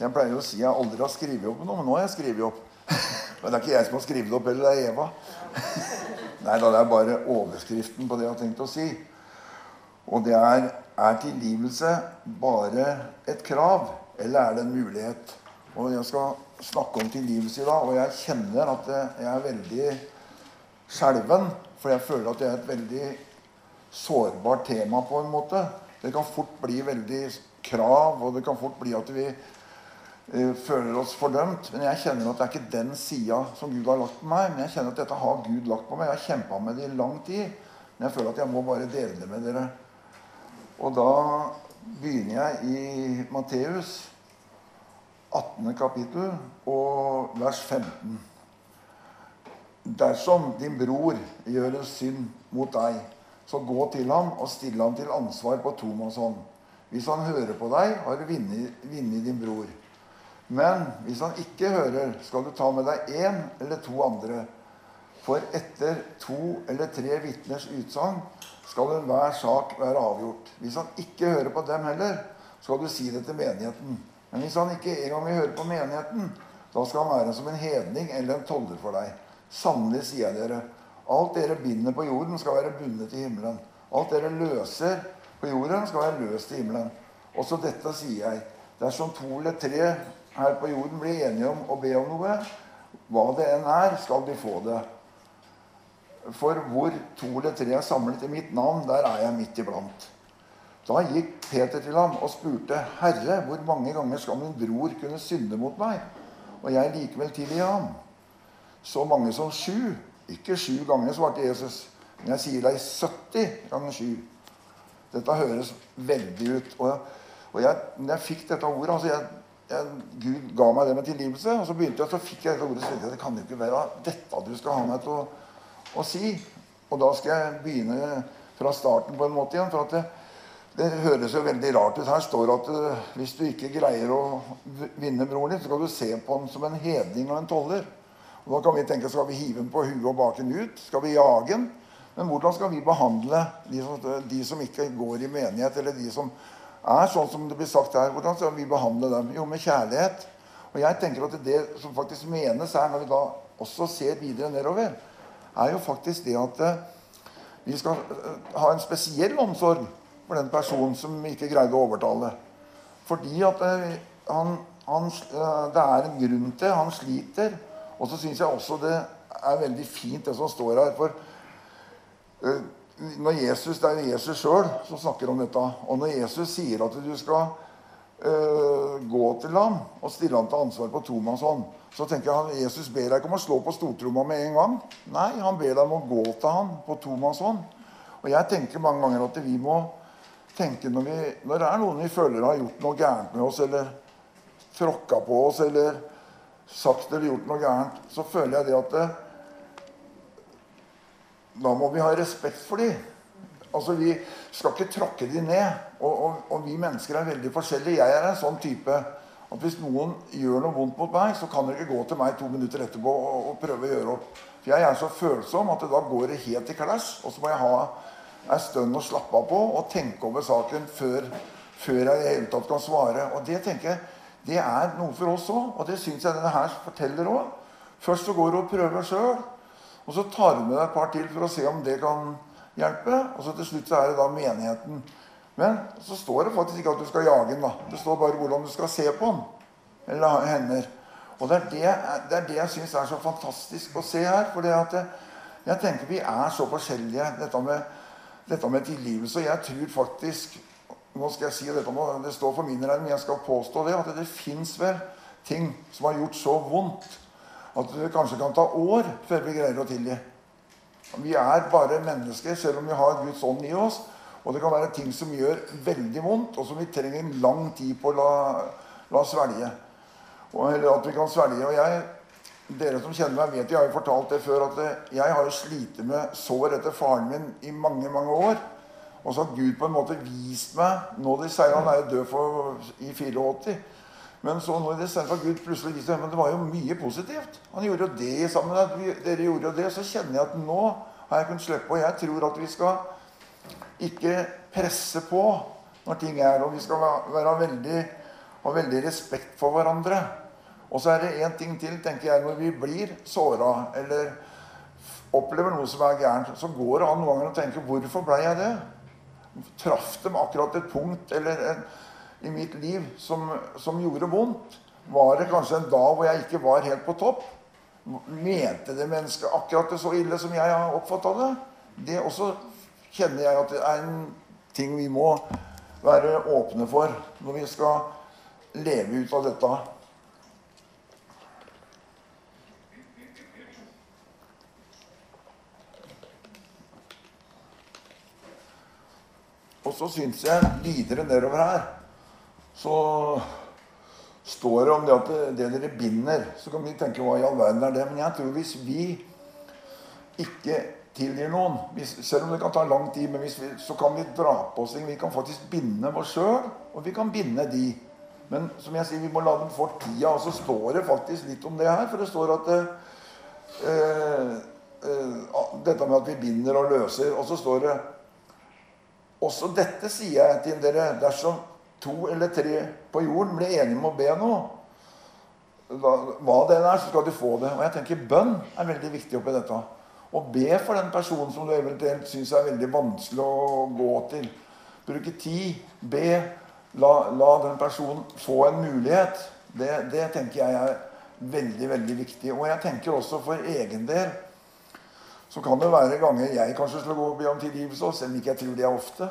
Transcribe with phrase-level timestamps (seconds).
[0.00, 2.46] Jeg pleier å si jeg aldri har skrevet opp noe, men nå har jeg skrevet
[2.48, 2.60] opp.
[3.40, 5.04] Men det er ikke jeg som har skrevet opp, eller det er Eva.
[6.44, 8.86] Nei da, det er bare overskriften på det jeg har tenkt å si.
[10.10, 10.66] Og det er
[11.00, 11.90] er tilgivelse
[12.40, 12.86] bare
[13.28, 15.34] et krav, eller er det en mulighet?
[15.76, 19.90] Og jeg skal snakke om tilgivelse i dag, og jeg kjenner at jeg er veldig
[20.90, 21.46] skjelven.
[21.80, 23.06] For jeg føler at det er et veldig
[23.90, 25.62] sårbart tema på en måte.
[26.02, 27.22] Det kan fort bli veldig
[27.64, 29.24] krav, og det kan fort bli at vi
[30.30, 31.72] føler oss fordømt.
[31.74, 34.52] Men jeg kjenner at det er ikke den sida som Gud har lagt på meg.
[34.52, 36.06] Men jeg kjenner at dette har Gud lagt på meg.
[36.06, 37.58] Jeg har kjempa med det i lang tid.
[37.96, 39.66] Men jeg føler at jeg må bare dele det med dere.
[40.80, 41.10] Og da
[42.00, 43.94] begynner jeg i Matteus
[45.30, 45.74] 18.
[45.78, 46.30] kapittel
[46.66, 48.18] og vers 15.
[50.00, 52.24] Dersom din bror gjør en synd
[52.54, 52.98] mot deg,
[53.46, 56.38] så gå til ham og stille ham til ansvar på tomannshånd.
[56.90, 59.66] Hvis han hører på deg, har du vunnet din bror.
[60.50, 64.42] Men hvis han ikke hører, skal du ta med deg én eller to andre.
[65.22, 68.18] For etter to eller tre vitners utsagn
[68.66, 70.50] skal enhver sak være avgjort.
[70.58, 72.18] Hvis han ikke hører på dem heller,
[72.60, 74.00] skal du si det til menigheten.
[74.30, 76.30] Men hvis han ikke engang vil høre på menigheten,
[76.74, 79.14] da skal han være som en hedning eller en toller for deg.
[79.50, 80.60] Sannelig sier jeg dere,
[81.10, 83.58] alt dere binder på jorden, skal være bundet i himmelen.
[83.94, 85.02] Alt dere løser
[85.40, 86.90] på jorden, skal være løst i himmelen.
[87.38, 88.42] Også dette sier jeg.
[88.80, 89.94] Dersom to eller tre
[90.36, 92.38] her på jorden blir enige om å be om noe,
[93.10, 94.78] hva det enn er, skal de få det.
[96.36, 100.08] For hvor to eller tre er samlet i mitt navn, der er jeg midt iblant.
[100.88, 105.18] Da gikk Peter til ham og spurte, 'Herre, hvor mange ganger skal min bror kunne
[105.18, 106.00] synde mot meg?'
[106.62, 107.88] Og jeg likevel tilgi ham
[108.82, 109.94] så mange som sju.
[110.28, 111.88] Ikke sju ganger, svarte Jesus.
[112.20, 114.16] Men jeg sier deg 70 ganger sju.
[115.12, 116.76] Dette høres veldig ut.
[116.78, 116.98] Og,
[117.52, 119.26] og jeg, når jeg fikk dette ordet altså jeg,
[119.70, 122.66] jeg, Gud ga meg det med tilgivelse, og så begynte jeg, så fikk jeg dette
[122.66, 122.84] ordet.
[122.84, 125.20] Så jeg, det kan jo ikke være dette du skal ha meg til å,
[125.94, 126.32] å, si.
[126.90, 128.22] Og da skal jeg begynne
[128.58, 129.70] fra starten på en måte igjen.
[129.72, 130.02] for at det,
[130.80, 132.08] det høres jo veldig rart ut.
[132.08, 134.22] Her står det at uh, hvis du ikke greier å
[135.00, 137.86] vinne broren din, så skal du se på ham som en hedning og en toller.
[138.46, 140.82] Og da kan vi tenke, Skal vi hive den på huet og bake ham ut?
[140.82, 141.68] Skal vi jage den?
[142.16, 146.10] Men hvordan skal vi behandle de som, de som, ikke går i menighet, eller de
[146.10, 146.30] som
[146.80, 148.12] er sånn som det blir sagt her?
[148.14, 149.32] Hvordan skal vi behandle dem?
[149.36, 150.26] Jo, med kjærlighet.
[150.72, 153.20] Og jeg tenker at det som faktisk menes her, når vi da
[153.60, 154.94] også ser videre nedover,
[155.56, 156.78] er jo faktisk det at eh,
[157.66, 159.82] vi skal eh, ha en spesiell omsorg
[160.28, 162.32] for den personen som ikke greide å overtale.
[163.08, 163.96] Fordi at eh,
[164.30, 165.10] han, han,
[165.74, 167.58] det er en grunn til Han sliter.
[167.98, 170.94] Og så syns jeg også det er veldig fint, det som står her.
[170.96, 171.10] For
[173.00, 175.60] når Jesus, det er Jesus sjøl som snakker om dette.
[175.88, 177.52] Og når Jesus sier at du skal
[178.20, 181.64] uh, gå til ham og stille ham til ansvar på tomannshånd,
[181.96, 184.58] så tenker jeg at Jesus ber deg ikke om å slå på stortromma med en
[184.58, 184.76] gang.
[185.14, 187.64] Nei, han ber deg om å gå til ham på tomannshånd.
[188.20, 189.80] Og jeg tenker mange ganger at vi må
[190.56, 191.16] tenke når, vi,
[191.48, 193.90] når det er noen vi føler har gjort noe gærent med oss, eller
[194.76, 195.98] tråkka på oss, eller
[196.70, 199.08] sagt eller gjort noe gærent, så føler jeg det at det,
[201.54, 202.94] Da må vi ha respekt for dem.
[203.74, 204.14] Altså, Vi
[204.52, 205.72] skal ikke tråkke dem ned.
[206.00, 208.04] Og, og, og, vi mennesker er veldig forskjellige.
[208.04, 209.00] Jeg er en sånn type
[209.50, 212.36] at hvis noen gjør noe vondt mot meg, så kan dere ikke gå til meg
[212.38, 214.40] to minutter etterpå og, og prøve å gjøre opp.
[214.62, 217.12] For jeg er så følsom at da går det helt i klass.
[217.24, 217.74] Og så må jeg ha
[218.54, 221.26] ei stund å slappe av på og tenke over saken før,
[221.82, 223.26] før jeg i hele tatt kan svare.
[223.34, 224.00] Og det tenker jeg
[224.46, 225.74] det er noe for oss òg.
[225.76, 227.50] Og det syns jeg denne her forteller òg.
[228.00, 229.40] Først så går hun og prøver sjøl.
[230.06, 232.34] Og så tar du med deg et par til for å se om det kan
[232.78, 233.18] hjelpe.
[233.36, 235.02] Og så til slutt så er det da menigheten.
[235.60, 237.62] Men så står det faktisk ikke at du skal jage den.
[237.62, 237.74] da.
[237.90, 239.42] Det står bare hvordan du skal se på den.
[240.14, 240.88] Eller hender.
[241.40, 241.94] Og det er det,
[242.30, 244.50] det, er det jeg syns er så fantastisk å se her.
[244.54, 247.94] For jeg, tenker vi er så forskjellige, dette med,
[248.48, 249.44] dette med tilgivelse.
[249.44, 250.58] Jeg tror faktisk
[251.14, 251.92] nå skal jeg si dette
[252.24, 255.00] Det står for min regning, men jeg skal påstå det, at det fins vel
[255.44, 257.08] ting som har gjort så vondt
[257.74, 260.16] at det kanskje kan ta år før vi greier å tilgi.
[261.22, 264.00] Vi er bare mennesker, selv om vi har Guds ånd i oss.
[264.44, 267.96] Og det kan være ting som gjør veldig vondt, og som vi trenger lang tid
[268.00, 268.30] på å la,
[269.12, 269.68] la svelge.
[270.54, 271.60] Og, eller at vi kan svelge.
[271.66, 272.00] Og jeg,
[272.80, 275.54] dere som kjenner meg, vet jeg har jo fortalt det før, at jeg har jo
[275.54, 278.60] slitt med sår etter faren min i mange, mange år.
[279.20, 282.06] Og så har Gud på en måte vist meg Nå de sier han er jo
[282.14, 283.74] død for, i 84.
[284.42, 287.58] Men så når det har Gud plutselig viste men det var jo mye positivt.
[287.74, 289.90] Han gjorde jo det sammen med dere gjorde jo det.
[289.92, 290.80] Så kjenner jeg at nå
[291.28, 291.90] har jeg kunnet slippe.
[291.92, 295.44] Og jeg tror at vi skal ikke presse på
[296.06, 296.64] når ting er.
[296.64, 297.04] Og vi skal
[297.34, 298.00] være veldig
[298.62, 300.20] ha veldig respekt for hverandre.
[300.90, 304.32] Og så er det én ting til, tenker jeg, når vi blir såra eller
[305.36, 308.40] opplever noe som er gærent, så går det an noen ganger å tenke 'Hvorfor ble
[308.42, 308.80] jeg det?'
[309.78, 311.84] Traff dem akkurat et punkt eller en,
[312.40, 314.78] i mitt liv som, som, gjorde vondt?
[315.08, 317.44] Var det kanskje en dag hvor jeg ikke var helt på topp?
[318.26, 321.50] Mente det mennesket akkurat det så ille som jeg har oppfatta det?
[322.06, 322.52] Det også
[323.12, 324.20] kjenner jeg at det er en
[324.76, 325.34] ting vi må
[326.04, 327.12] være åpne for
[327.44, 328.06] når vi skal
[328.80, 329.72] leve ut av dette.
[339.84, 341.99] Og så syns jeg videre nedover her
[342.80, 343.40] så
[344.44, 346.46] står det om det at det, dere binder.
[346.56, 348.06] Så kan vi tenke hva i all verden er det?
[348.08, 349.04] Men jeg tror hvis vi
[350.40, 350.78] ikke
[351.16, 354.24] tilgir noen hvis, Selv om det kan ta lang tid, men vi, så kan vi
[354.36, 355.04] dra på oss ting.
[355.06, 357.90] Vi kan faktisk binde oss sjøl, og vi kan binde de.
[358.48, 360.32] Men som jeg sier, vi må la dem få tida.
[360.32, 362.06] Og så står det faktisk litt om det her.
[362.08, 362.86] For det står at eh,
[363.92, 364.54] eh,
[365.84, 367.36] Dette med at vi binder og løser.
[367.36, 367.98] Og så står det
[369.40, 371.56] også dette sier jeg til dere dersom
[372.00, 374.60] to eller tre på jorden blir enige om å be noe,
[375.90, 377.72] hva det er, så skal du få det.
[377.74, 379.78] Og jeg tenker bønn er veldig viktig oppi dette.
[380.30, 384.46] Å be for den personen som du eventuelt syns er veldig vanskelig å gå til.
[385.08, 385.80] Bruke tid.
[386.00, 386.28] Be.
[387.02, 389.42] La, la den personen få en mulighet.
[389.74, 390.94] Det, det tenker jeg er
[391.40, 392.54] veldig, veldig viktig.
[392.54, 394.30] Og jeg tenker også for egen del
[395.50, 398.36] så kan det være ganger jeg kanskje skal gå og be om tilgivelse, selv om
[398.38, 399.26] ikke jeg tror det er ofte.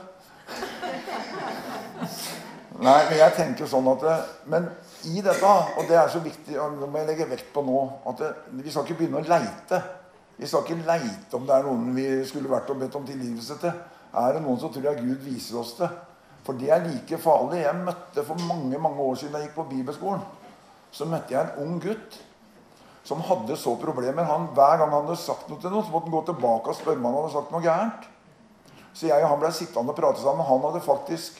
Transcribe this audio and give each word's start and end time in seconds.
Nei, 2.79 2.99
men 3.09 3.17
jeg 3.19 3.35
tenker 3.35 3.67
sånn 3.67 3.87
at 3.91 4.03
Men 4.47 4.69
i 5.09 5.19
dette, 5.23 5.47
og 5.77 5.87
det 5.89 5.97
er 5.99 6.11
så 6.11 6.21
viktig 6.23 6.55
og 6.59 6.77
det 6.79 6.87
må 6.87 7.01
jeg 7.01 7.09
legge 7.09 7.27
vekt 7.27 7.49
på 7.55 7.63
nå 7.65 7.79
at 8.07 8.21
Vi 8.55 8.71
skal 8.71 8.85
ikke 8.85 9.01
begynne 9.01 9.19
å 9.19 9.27
leite. 9.27 9.81
Vi 10.39 10.47
skal 10.47 10.63
ikke 10.63 10.85
leite 10.87 11.35
om 11.35 11.47
det 11.47 11.55
er 11.57 11.65
noen 11.67 11.89
vi 11.95 12.05
skulle 12.27 12.51
vært 12.51 12.69
og 12.71 12.79
bedt 12.79 12.95
om 12.95 13.07
tilgivelse 13.07 13.57
til. 13.59 13.73
Er 14.15 14.35
det 14.35 14.43
noen 14.45 14.59
som 14.61 14.71
tror 14.71 14.87
jeg 14.87 15.03
Gud 15.03 15.25
viser 15.25 15.59
oss 15.59 15.73
det? 15.81 15.89
For 16.47 16.55
det 16.55 16.71
er 16.71 16.85
like 16.85 17.19
farlig. 17.19 17.65
Jeg 17.65 17.83
møtte 17.83 18.23
For 18.25 18.47
mange 18.47 18.79
mange 18.79 19.03
år 19.03 19.19
siden 19.19 19.35
jeg 19.35 19.49
gikk 19.49 19.57
på 19.59 19.67
bibelskolen, 19.73 20.23
så 20.91 21.05
møtte 21.05 21.35
jeg 21.35 21.43
en 21.43 21.65
ung 21.65 21.81
gutt 21.83 22.21
som 23.03 23.21
hadde 23.25 23.57
så 23.57 23.75
problemer. 23.81 24.23
Han, 24.23 24.47
hver 24.55 24.79
gang 24.79 24.87
han 24.93 25.03
hadde 25.03 25.19
sagt 25.19 25.49
noe 25.49 25.59
til 25.61 25.73
noen, 25.73 25.85
så 25.85 25.93
måtte 25.93 26.07
han 26.07 26.15
gå 26.15 26.23
tilbake 26.29 26.71
og 26.71 26.77
spørre 26.77 26.99
om 27.01 27.09
han 27.09 27.19
hadde 27.19 27.35
sagt 27.35 27.53
noe 27.53 27.65
gærent. 27.65 28.07
Så 28.93 29.07
jeg 29.09 29.23
og 29.23 29.31
han 29.33 29.43
ble 29.43 29.51
sittende 29.55 29.93
og 29.93 29.99
prate 29.99 30.23
sammen. 30.23 30.47
Han 30.47 30.65
hadde 30.67 30.81
faktisk 30.85 31.39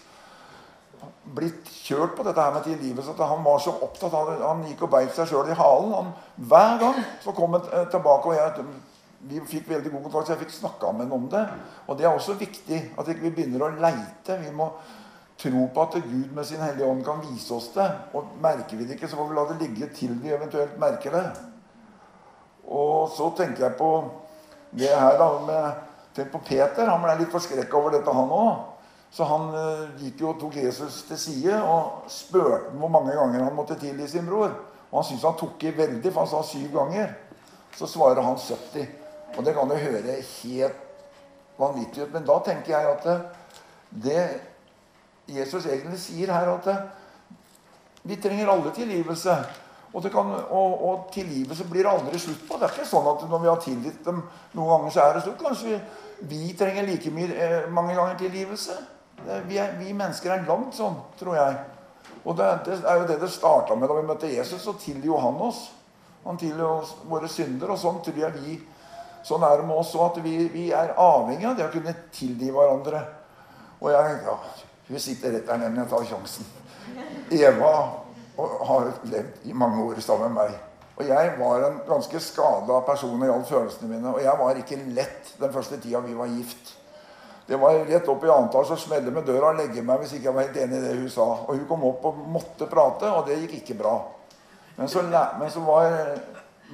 blitt 1.36 1.68
kjørt 1.86 2.16
på 2.18 2.26
dette 2.26 2.42
her 2.42 2.54
med 2.56 2.66
tilgivelse. 2.66 3.16
At 3.16 3.32
han 3.32 3.44
var 3.46 3.60
så 3.64 3.74
opptatt 3.86 4.14
av 4.14 4.32
det. 4.32 4.38
Han 4.44 4.64
gikk 4.68 4.86
og 4.88 4.94
beit 4.94 5.12
seg 5.16 5.30
sjøl 5.30 5.50
i 5.52 5.58
halen. 5.58 5.96
Han, 5.96 6.14
hver 6.52 6.78
gang 6.82 7.02
så 7.24 7.34
kom 7.38 7.58
han 7.58 7.68
eh, 7.72 7.86
tilbake, 7.92 8.32
og 8.32 8.38
jeg, 8.38 8.66
vi 9.30 9.42
fikk 9.52 9.68
veldig 9.74 9.92
god 9.94 10.08
kontakt, 10.08 10.30
så 10.30 10.36
jeg 10.36 10.44
fikk 10.46 10.56
snakka 10.58 10.94
med 10.96 11.08
ham 11.08 11.18
om 11.20 11.28
det. 11.32 11.44
Og 11.88 12.00
det 12.00 12.08
er 12.08 12.14
også 12.14 12.38
viktig 12.40 12.82
at 12.96 13.10
vi 13.10 13.18
ikke 13.18 13.36
begynner 13.38 13.68
å 13.68 13.74
leite. 13.76 14.40
Vi 14.42 14.56
må 14.56 14.72
tro 15.40 15.68
på 15.74 15.86
at 15.86 16.00
Gud 16.04 16.34
med 16.36 16.48
sin 16.48 16.64
Hellige 16.64 16.88
Ånd 16.88 17.06
kan 17.08 17.22
vise 17.24 17.54
oss 17.56 17.70
det. 17.76 17.88
Og 18.16 18.34
merker 18.44 18.80
vi 18.80 18.88
det 18.88 18.98
ikke, 18.98 19.12
så 19.12 19.20
får 19.20 19.30
vi 19.30 19.38
la 19.38 19.46
det 19.52 19.60
ligge 19.62 19.92
til 19.96 20.18
vi 20.24 20.34
eventuelt 20.36 20.80
merker 20.82 21.16
det. 21.16 21.28
Og 22.70 23.10
så 23.16 23.32
tenker 23.38 23.66
jeg 23.70 23.80
på 23.80 23.94
det 24.78 24.92
her 24.94 25.16
da 25.18 25.30
med 25.46 25.86
Tenk 26.10 26.32
på 26.34 26.42
Peter. 26.42 26.88
Han 26.90 27.04
ble 27.04 27.20
litt 27.20 27.32
forskrekka 27.32 27.78
over 27.78 27.94
dette, 27.94 28.14
han 28.14 28.32
òg. 28.34 28.79
Så 29.12 29.26
han 29.26 29.48
uh, 29.56 30.02
gikk 30.02 30.22
jo 30.22 30.34
og 30.34 30.42
tok 30.42 30.60
Jesus 30.62 31.02
til 31.08 31.18
side 31.18 31.62
og 31.66 32.10
spurte 32.14 32.76
hvor 32.78 32.92
mange 32.94 33.16
ganger 33.18 33.48
han 33.48 33.56
måtte 33.58 33.80
tilgi 33.80 34.08
sin 34.08 34.28
bror. 34.30 34.54
Og 34.90 35.00
han 35.00 35.08
syntes 35.08 35.26
han 35.26 35.40
tok 35.40 35.66
i 35.66 35.74
veldig, 35.78 36.12
for 36.12 36.24
han 36.24 36.32
sa 36.32 36.44
syv 36.46 36.70
ganger. 36.76 37.16
Så 37.78 37.90
svarer 37.90 38.22
han 38.26 38.38
70. 38.38 38.86
Og 39.38 39.46
det 39.46 39.56
kan 39.58 39.72
jo 39.72 39.82
høre 39.82 40.20
helt 40.22 40.86
vanvittig 41.60 42.06
ut. 42.06 42.14
Men 42.14 42.28
da 42.28 42.38
tenker 42.46 42.76
jeg 42.76 42.94
at 42.94 43.08
det, 43.10 43.18
det 44.06 44.24
Jesus 45.30 45.66
egentlig 45.66 46.00
sier 46.02 46.34
her, 46.34 46.54
at 46.56 46.70
det, 46.70 46.78
vi 48.10 48.18
trenger 48.22 48.50
alle 48.50 48.74
tilgivelse. 48.76 49.36
Og, 49.94 50.06
kan, 50.14 50.28
og, 50.54 50.84
og, 50.86 51.08
tilgivelse 51.14 51.66
blir 51.70 51.90
aldri 51.90 52.20
slutt 52.22 52.46
på. 52.46 52.58
Det 52.58 52.68
er 52.68 52.76
ikke 52.76 52.92
sånn 52.92 53.10
at 53.10 53.26
når 53.30 53.42
vi 53.42 53.50
har 53.50 53.64
tilgitt 53.64 54.06
dem 54.06 54.22
noen 54.54 54.70
ganger, 54.70 54.94
så 54.94 55.06
er 55.06 55.18
det 55.18 55.24
slutt. 55.26 55.42
Kanskje 55.42 55.72
vi, 55.72 55.80
vi 56.30 56.54
trenger 56.58 56.86
like 56.86 57.14
mye, 57.14 57.30
eh, 57.34 57.70
mange 57.74 57.98
ganger 57.98 58.20
tilgivelse. 58.20 58.78
Vi, 59.48 59.58
er, 59.58 59.76
vi, 59.80 59.92
mennesker 59.94 60.34
er 60.34 60.48
langt 60.48 60.78
sånn, 60.78 60.98
tror 61.20 61.38
jeg. 61.38 61.60
Og 62.24 62.36
det, 62.38 62.48
det 62.66 62.80
er 62.84 63.02
jo 63.02 63.08
det 63.10 63.20
det 63.22 63.30
starta 63.32 63.76
med 63.76 63.90
da 63.90 63.98
vi 64.00 64.08
møtte 64.08 64.32
Jesus. 64.32 64.64
Så 64.64 64.76
tilgir 64.82 65.20
han 65.22 65.40
oss. 65.44 65.68
Han 66.26 66.40
tilgir 66.40 66.66
oss 66.68 66.96
våre 67.10 67.30
synder. 67.32 67.74
Og 67.76 67.82
sånn 67.82 68.04
tror 68.06 68.22
jeg 68.26 68.36
vi 68.42 68.60
Sånn 69.20 69.44
er 69.44 69.60
med 69.68 69.76
oss 69.76 69.92
òg, 69.98 70.14
at 70.14 70.22
vi, 70.24 70.46
vi, 70.48 70.70
er 70.72 70.94
avhengig 70.96 71.44
av 71.50 71.58
det 71.58 71.66
å 71.66 71.74
kunne 71.74 71.92
tilgi 72.16 72.54
hverandre. 72.56 73.02
Og 73.82 73.92
jeg 73.92 74.14
ja, 74.24 74.36
Hun 74.88 75.02
sitter 75.04 75.36
rett 75.36 75.50
der 75.50 75.60
nede, 75.60 75.84
jeg 75.84 75.92
tar 75.92 76.06
sjansen. 76.08 76.48
Eva 77.36 77.74
har 78.70 78.88
levd 79.12 79.44
i 79.46 79.54
mange 79.54 79.84
år 79.84 80.00
sammen 80.02 80.32
med 80.34 80.40
meg. 80.40 80.56
Og 81.00 81.08
jeg 81.08 81.36
var 81.40 81.66
en 81.68 81.78
ganske 81.88 82.20
skada 82.24 82.80
person 82.88 83.22
det 83.22 83.30
gjaldt 83.30 83.52
følelsene 83.52 83.92
mine. 83.92 84.16
Og 84.16 84.24
jeg 84.24 84.40
var 84.40 84.64
ikke 84.64 84.80
lett 84.96 85.34
den 85.40 85.54
første 85.54 85.78
tida 85.84 86.02
vi 86.04 86.16
var 86.18 86.32
gift. 86.32 86.74
Det 87.50 87.58
var 87.58 87.80
rett 87.90 88.10
opp 88.12 88.24
i 88.24 88.30
annet 88.30 88.54
etasje 88.54 88.76
og 88.76 88.82
smelle 88.84 89.14
med 89.14 89.26
døra 89.26 89.50
og 89.52 89.58
legge 89.58 89.82
meg 89.86 90.04
hvis 90.04 90.14
ikke 90.18 90.30
jeg 90.30 90.36
var 90.36 90.46
helt 90.46 90.60
enig 90.62 90.78
i 90.78 90.84
det 90.84 90.98
hun 91.00 91.10
sa. 91.14 91.26
Og 91.48 91.56
hun 91.56 91.66
kom 91.70 91.88
opp 91.90 92.06
og 92.06 92.20
måtte 92.36 92.70
prate, 92.70 93.10
og 93.10 93.26
det 93.26 93.40
gikk 93.42 93.56
ikke 93.64 93.80
bra. 93.82 93.96
Men 94.78 94.92
så, 94.92 95.02
men 95.10 95.50
så 95.52 95.64
var 95.66 95.98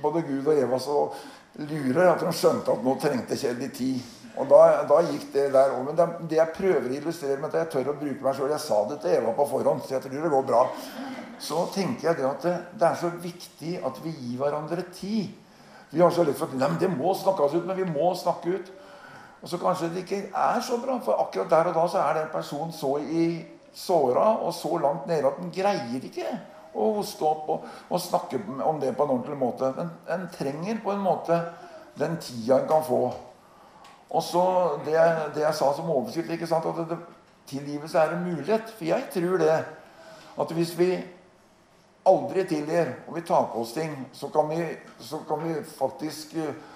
både 0.04 0.26
Gud 0.28 0.52
og 0.52 0.60
Eva 0.60 0.80
så 0.84 1.00
lure 1.64 2.10
at 2.12 2.22
de 2.22 2.36
skjønte 2.36 2.76
at 2.76 2.84
nå 2.84 2.98
trengte 3.00 3.40
Kjell 3.40 3.58
litt 3.62 3.78
tid. 3.80 4.04
Og 4.36 4.50
da, 4.52 4.84
da, 4.84 5.00
gikk 5.08 5.30
det 5.32 5.48
der 5.54 5.78
òg. 5.78 5.86
Men 5.88 5.96
det, 5.96 6.10
det, 6.28 6.42
jeg 6.42 6.56
prøver 6.58 6.90
å 6.92 6.98
illustrere 7.00 7.40
med 7.40 7.54
at 7.54 7.62
jeg 7.62 7.72
tør 7.72 7.94
å 7.94 8.00
bruke 8.02 8.26
meg 8.26 8.36
sjøl 8.36 8.52
Jeg 8.52 8.66
sa 8.66 8.82
det 8.90 9.00
til 9.00 9.16
Eva 9.16 9.32
på 9.38 9.48
forhånd, 9.48 9.86
så 9.86 9.96
jeg 9.96 10.04
tror 10.04 10.28
det 10.28 10.34
går 10.36 10.50
bra 10.50 10.66
så 11.40 11.66
tenker 11.74 12.10
jeg 12.10 12.20
det 12.20 12.28
at 12.28 12.46
det, 12.46 12.54
det, 12.80 12.88
er 12.88 13.00
så 13.00 13.12
viktig 13.22 13.74
at 13.86 14.00
vi 14.04 14.14
gir 14.14 14.40
hverandre 14.40 14.86
tid. 14.96 15.34
Vi 15.92 16.02
har 16.02 16.12
så 16.12 16.24
lett 16.26 16.38
for 16.40 16.50
at 16.50 16.58
nei, 16.58 16.70
men 16.72 16.82
det 16.82 16.92
må 16.92 17.14
snakkes 17.16 17.58
ut, 17.58 17.68
men 17.68 17.78
vi 17.78 17.88
må 17.88 18.12
snakke 18.18 18.58
ut. 18.58 18.72
Og 19.42 19.50
så 19.52 19.60
kanskje 19.62 19.92
det 19.94 20.06
ikke 20.06 20.22
er 20.32 20.62
så 20.66 20.80
bra, 20.82 20.98
for 21.04 21.22
akkurat 21.22 21.52
der 21.52 21.70
og 21.70 21.78
da 21.78 21.86
så 21.92 22.02
er 22.02 22.20
den 22.20 22.32
personen 22.34 22.74
så 22.74 22.96
i 23.00 23.28
såra 23.76 24.38
og 24.40 24.54
så 24.56 24.78
langt 24.80 25.08
nede 25.08 25.28
at 25.28 25.40
den 25.42 25.52
greier 25.54 26.04
ikke 26.08 26.30
å 26.76 26.90
hoste 26.98 27.24
opp 27.28 27.50
og, 27.52 27.68
og 27.90 28.02
snakke 28.02 28.40
om 28.64 28.80
det 28.80 28.96
på 28.96 29.06
en 29.06 29.14
ordentlig 29.18 29.38
måte. 29.40 29.72
Men 29.78 29.92
en 30.12 30.28
trenger 30.34 30.82
på 30.84 30.94
en 30.96 31.04
måte 31.04 31.40
den 32.00 32.18
tida 32.24 32.60
en 32.60 32.70
kan 32.70 32.84
få. 32.84 33.02
Og 34.10 34.24
så 34.24 34.46
det, 34.86 34.98
det 35.36 35.44
jeg 35.44 35.58
sa 35.58 35.72
som 35.76 35.92
overskrift, 35.92 36.32
ikke 36.36 36.50
sant, 36.50 36.68
at 36.68 36.90
det, 36.90 37.00
tilgivelse 37.50 38.00
er 38.00 38.16
en 38.16 38.26
mulighet. 38.26 38.72
For 38.78 38.88
jeg 38.88 39.10
tror 39.14 39.38
det. 39.42 39.58
At 40.36 40.52
hvis 40.52 40.74
vi 40.78 40.90
aldri 42.06 42.44
tilgir, 42.48 42.92
og 43.08 43.16
vi 43.16 43.24
tar 43.26 43.48
på 43.52 43.62
oss 43.64 43.74
ting, 43.74 43.94
så 44.14 44.30
kan 44.34 44.50
vi, 44.50 44.60
så 45.00 45.22
kan 45.28 45.42
vi 45.44 45.56
faktisk 45.64 46.36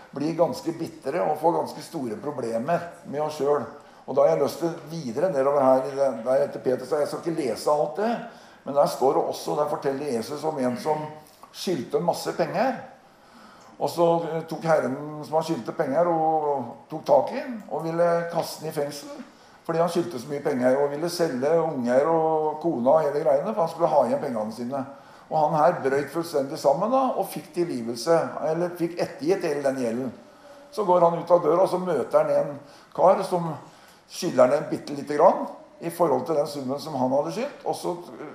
eh, 0.10 0.18
bli 0.18 0.34
ganske 0.38 0.74
bitre 0.80 1.22
og 1.24 1.38
får 1.42 1.58
ganske 1.58 1.82
store 1.86 2.18
problemer 2.22 2.90
med 3.06 3.22
oss 3.22 3.38
sjøl. 3.38 3.64
Og 4.06 4.16
da 4.16 4.26
har 4.26 4.36
jeg 4.36 4.44
lyst 4.44 4.62
til 4.64 4.76
videre 4.90 5.32
nedover 5.32 5.62
her 5.62 6.22
der 6.26 6.46
etter 6.48 6.60
Peter, 6.60 6.86
så 6.86 6.98
Jeg 6.98 7.08
skal 7.08 7.20
ikke 7.20 7.42
lese 7.42 7.72
alt 7.72 7.98
det, 7.98 8.14
men 8.66 8.76
der 8.76 8.86
står 8.86 9.14
det 9.14 9.24
også, 9.24 9.56
der 9.56 9.70
forteller 9.70 10.16
Jesus 10.16 10.44
om 10.44 10.60
en 10.60 10.78
som 10.78 11.06
skyldte 11.54 12.00
masse 12.00 12.34
penger. 12.34 12.74
Og 13.80 13.90
så 13.90 14.08
eh, 14.34 14.44
tok 14.50 14.64
Herren 14.64 14.96
som 15.24 15.36
han 15.40 15.44
skyldte 15.44 15.72
penger, 15.72 16.08
og 16.08 16.76
tok 16.90 17.06
tak 17.06 17.34
i 17.34 17.40
ham 17.40 17.62
og 17.70 17.84
ville 17.84 18.08
kaste 18.34 18.66
ham 18.66 18.70
i 18.70 18.76
fengsel. 18.76 19.22
Fordi 19.70 19.80
han 19.80 19.90
skyldte 19.90 20.20
så 20.20 20.28
mye 20.32 20.42
penger 20.42 20.80
og 20.82 20.90
ville 20.92 21.10
selge 21.14 21.52
unger 21.62 22.08
og 22.10 22.60
kona 22.62 22.90
og 22.90 23.04
hele 23.06 23.22
greiene. 23.22 23.54
For 23.54 23.62
han 23.62 23.70
skulle 23.70 23.92
ha 23.92 24.00
igjen 24.08 24.24
pengene 24.24 24.56
sine. 24.56 24.82
Og 25.30 25.38
han 25.40 25.58
her 25.60 25.78
brøyt 25.84 26.10
fullstendig 26.14 26.58
sammen 26.58 26.92
da, 26.94 27.04
og 27.22 27.28
fikk 27.30 27.52
tilgivelse. 27.54 28.18
Eller 28.50 28.74
fikk 28.78 28.98
ettergitt 28.98 29.46
hele 29.46 29.64
den 29.68 29.84
gjelden. 29.84 30.14
Så 30.74 30.86
går 30.86 31.06
han 31.06 31.20
ut 31.20 31.32
av 31.32 31.44
døra, 31.44 31.66
og 31.66 31.70
så 31.70 31.80
møter 31.82 32.24
han 32.24 32.32
en 32.34 32.56
kar 32.96 33.22
som 33.26 33.52
skylder 34.10 34.46
han 34.46 34.58
en 34.58 34.70
bitte 34.72 34.96
lite 34.98 35.18
grann 35.18 35.46
i 35.86 35.92
forhold 35.94 36.26
til 36.26 36.38
den 36.38 36.50
summen 36.50 36.82
som 36.82 36.98
han 36.98 37.14
hadde 37.14 37.36
skyldt. 37.38 37.62
Og 37.66 37.78
så 37.78 37.94
øh, 37.94 38.34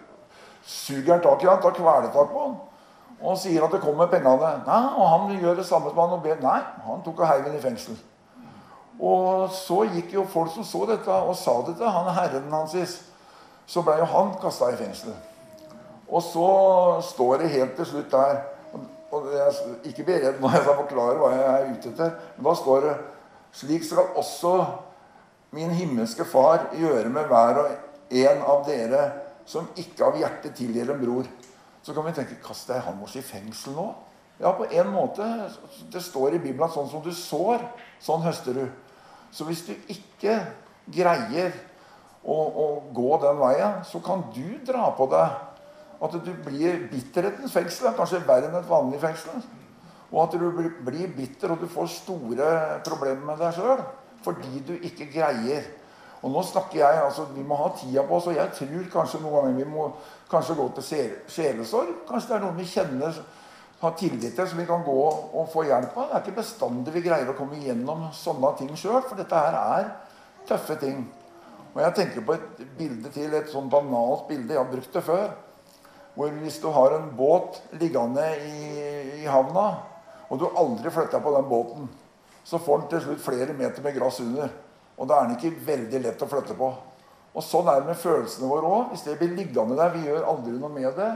suger 0.62 1.12
han 1.12 1.22
tak 1.22 1.42
i 1.42 1.50
han, 1.50 1.60
tar 1.62 1.76
kvelertak 1.76 2.30
på 2.30 2.46
han 2.46 2.56
og 3.24 3.38
sier 3.40 3.64
at 3.64 3.72
det 3.72 3.80
kommer 3.80 4.10
pengene. 4.10 4.50
Nei, 4.66 4.82
Og 4.98 5.08
han 5.08 5.38
gjør 5.40 5.54
det 5.56 5.66
samme 5.66 5.90
som 5.90 6.02
han 6.02 6.16
og 6.18 6.22
ber. 6.22 6.40
Nei, 6.42 6.60
han 6.84 7.04
tok 7.04 7.22
og 7.22 7.28
heiv 7.28 7.46
i 7.54 7.60
fengsel. 7.62 7.96
Og 9.00 9.50
så 9.50 9.84
gikk 9.94 10.12
jo 10.14 10.26
folk 10.30 10.52
som 10.54 10.66
så 10.66 10.84
dette, 10.90 11.10
og 11.10 11.36
sa 11.36 11.54
det 11.66 11.76
til 11.78 11.88
han 11.88 12.10
herren 12.14 12.52
hans. 12.52 12.98
Så 13.66 13.82
ble 13.82 13.96
jo 13.98 14.10
han 14.10 14.34
kasta 14.42 14.70
i 14.72 14.76
fengsel. 14.76 15.14
Og 16.08 16.22
så 16.22 16.48
står 17.14 17.42
det 17.42 17.54
helt 17.54 17.76
til 17.78 17.88
slutt 17.88 18.10
der 18.12 18.42
og 19.14 19.28
jeg, 19.30 19.76
Ikke 19.90 20.04
bli 20.06 20.16
redd 20.24 20.40
når 20.42 20.52
jeg 20.56 20.64
skal 20.64 20.80
forklare 20.82 21.18
hva 21.20 21.30
jeg 21.34 21.44
er 21.50 21.68
ute 21.70 21.92
etter. 21.92 22.16
Men 22.36 22.48
da 22.48 22.54
står 22.58 22.88
det 22.88 22.94
Slik 23.54 23.84
skal 23.86 24.16
også 24.18 24.54
min 25.54 25.70
himmelske 25.70 26.24
Far 26.26 26.72
gjøre 26.74 27.12
med 27.14 27.28
hver 27.30 27.60
og 27.62 28.14
en 28.14 28.40
av 28.42 28.64
dere 28.66 29.04
som 29.46 29.68
ikke 29.78 30.08
av 30.08 30.18
hjertet 30.18 30.56
tilgir 30.58 30.90
en 30.90 30.98
bror. 30.98 31.28
Så 31.84 31.94
kan 31.94 32.06
vi 32.08 32.14
tenke 32.16 32.40
Kaster 32.42 32.80
jeg 32.80 32.86
han 32.88 32.98
vår 32.98 33.14
i 33.20 33.22
fengsel 33.22 33.76
nå? 33.76 33.86
Ja, 34.40 34.50
på 34.58 34.66
en 34.66 34.90
måte. 34.90 35.26
Det 35.92 36.02
står 36.02 36.34
i 36.34 36.40
Bibelen 36.42 36.66
at 36.66 36.74
sånn 36.74 36.90
som 36.90 37.04
du 37.04 37.12
sår, 37.14 37.62
sånn 38.02 38.24
høster 38.24 38.56
du. 38.56 38.64
Så 39.30 39.46
hvis 39.46 39.62
du 39.68 39.74
ikke 39.92 40.40
greier 40.90 41.54
å, 42.24 42.34
å 42.34 42.66
gå 42.94 43.18
den 43.22 43.38
veien, 43.38 43.78
så 43.86 44.00
kan 44.02 44.24
du 44.34 44.56
dra 44.66 44.88
på 44.96 45.06
deg 45.12 45.43
at 46.06 46.16
du 46.24 46.32
blir 46.46 46.88
bitterhetens 46.90 47.52
fengsel. 47.54 47.92
Kanskje 47.96 48.22
verre 48.26 48.50
enn 48.50 48.58
et 48.58 48.68
vanlig 48.68 49.00
fengsel. 49.02 49.44
Og 50.12 50.20
at 50.24 50.36
du 50.38 50.44
blir 50.86 51.14
bitter 51.16 51.54
og 51.54 51.62
du 51.62 51.70
får 51.70 51.90
store 51.98 52.50
problemer 52.86 53.32
med 53.32 53.40
deg 53.42 53.56
sjøl 53.58 53.84
fordi 54.24 54.62
du 54.64 54.72
ikke 54.88 55.10
greier. 55.12 55.66
Og 56.24 56.30
nå 56.32 56.40
snakker 56.48 56.78
jeg, 56.78 57.00
altså 57.04 57.26
Vi 57.34 57.42
må 57.44 57.58
ha 57.60 57.66
tida 57.76 58.06
på 58.08 58.16
oss, 58.16 58.30
og 58.30 58.38
jeg 58.38 58.54
tror 58.56 58.86
kanskje 58.92 59.18
noen 59.20 59.34
ganger 59.34 59.58
vi 59.58 59.66
må 59.68 59.90
kanskje 60.30 60.56
gå 60.56 60.68
til 60.78 61.10
sjelesorg. 61.28 61.90
Kanskje 62.08 62.30
det 62.30 62.36
er 62.38 62.44
noen 62.46 62.56
vi 62.56 62.68
kjenner 62.70 63.18
har 63.84 63.96
tillit 63.98 64.36
til, 64.36 64.48
som 64.48 64.58
vi 64.58 64.66
kan 64.66 64.84
gå 64.84 65.00
og 65.04 65.50
få 65.52 65.66
hjelp 65.68 65.96
av. 65.96 66.08
Det 66.08 66.16
er 66.16 66.22
ikke 66.24 66.38
bestandig 66.40 66.94
vi 66.94 67.04
greier 67.04 67.30
å 67.30 67.36
komme 67.36 67.58
igjennom 67.58 68.06
sånne 68.16 68.52
ting 68.58 68.72
sjøl, 68.80 69.02
for 69.04 69.20
dette 69.20 69.40
her 69.44 69.58
er 69.60 69.90
tøffe 70.48 70.78
ting. 70.80 71.04
Og 71.74 71.80
Jeg 71.82 71.94
tenker 71.98 72.24
på 72.24 72.36
et 72.36 72.62
bilde 72.78 73.10
til, 73.12 73.34
et 73.34 73.50
sånn 73.50 73.68
banalt 73.70 74.28
bilde. 74.28 74.54
Jeg 74.54 74.62
har 74.62 74.70
brukt 74.70 74.94
det 74.94 75.02
før. 75.04 75.32
Hvor 76.14 76.30
hvis 76.42 76.60
du 76.62 76.68
har 76.70 76.94
en 76.94 77.10
båt 77.18 77.60
liggende 77.80 78.24
i, 78.46 78.56
i 79.22 79.26
havna, 79.26 79.66
og 80.30 80.40
du 80.40 80.46
aldri 80.50 80.92
flytter 80.94 81.22
på 81.22 81.32
den 81.34 81.48
båten, 81.50 81.88
så 82.44 82.60
får 82.60 82.82
den 82.82 82.90
til 82.92 83.04
slutt 83.06 83.24
flere 83.24 83.56
meter 83.56 83.82
med 83.84 83.96
gress 83.96 84.20
under. 84.24 84.52
Og 84.98 85.08
da 85.10 85.18
er 85.18 85.28
den 85.28 85.38
ikke 85.38 85.66
veldig 85.66 86.02
lett 86.04 86.22
å 86.22 86.28
flytte 86.30 86.56
på. 86.58 86.68
Og 87.34 87.42
Sånn 87.42 87.66
er 87.70 87.80
det 87.80 87.90
med 87.90 87.98
følelsene 87.98 88.50
våre 88.50 88.70
òg. 88.70 88.92
Hvis 88.92 89.06
det 89.08 89.16
blir 89.18 89.34
liggende 89.34 89.78
der, 89.78 89.90
vi 89.94 90.04
gjør 90.06 90.28
aldri 90.30 90.54
noe 90.54 90.70
med 90.70 90.92
det, 90.98 91.10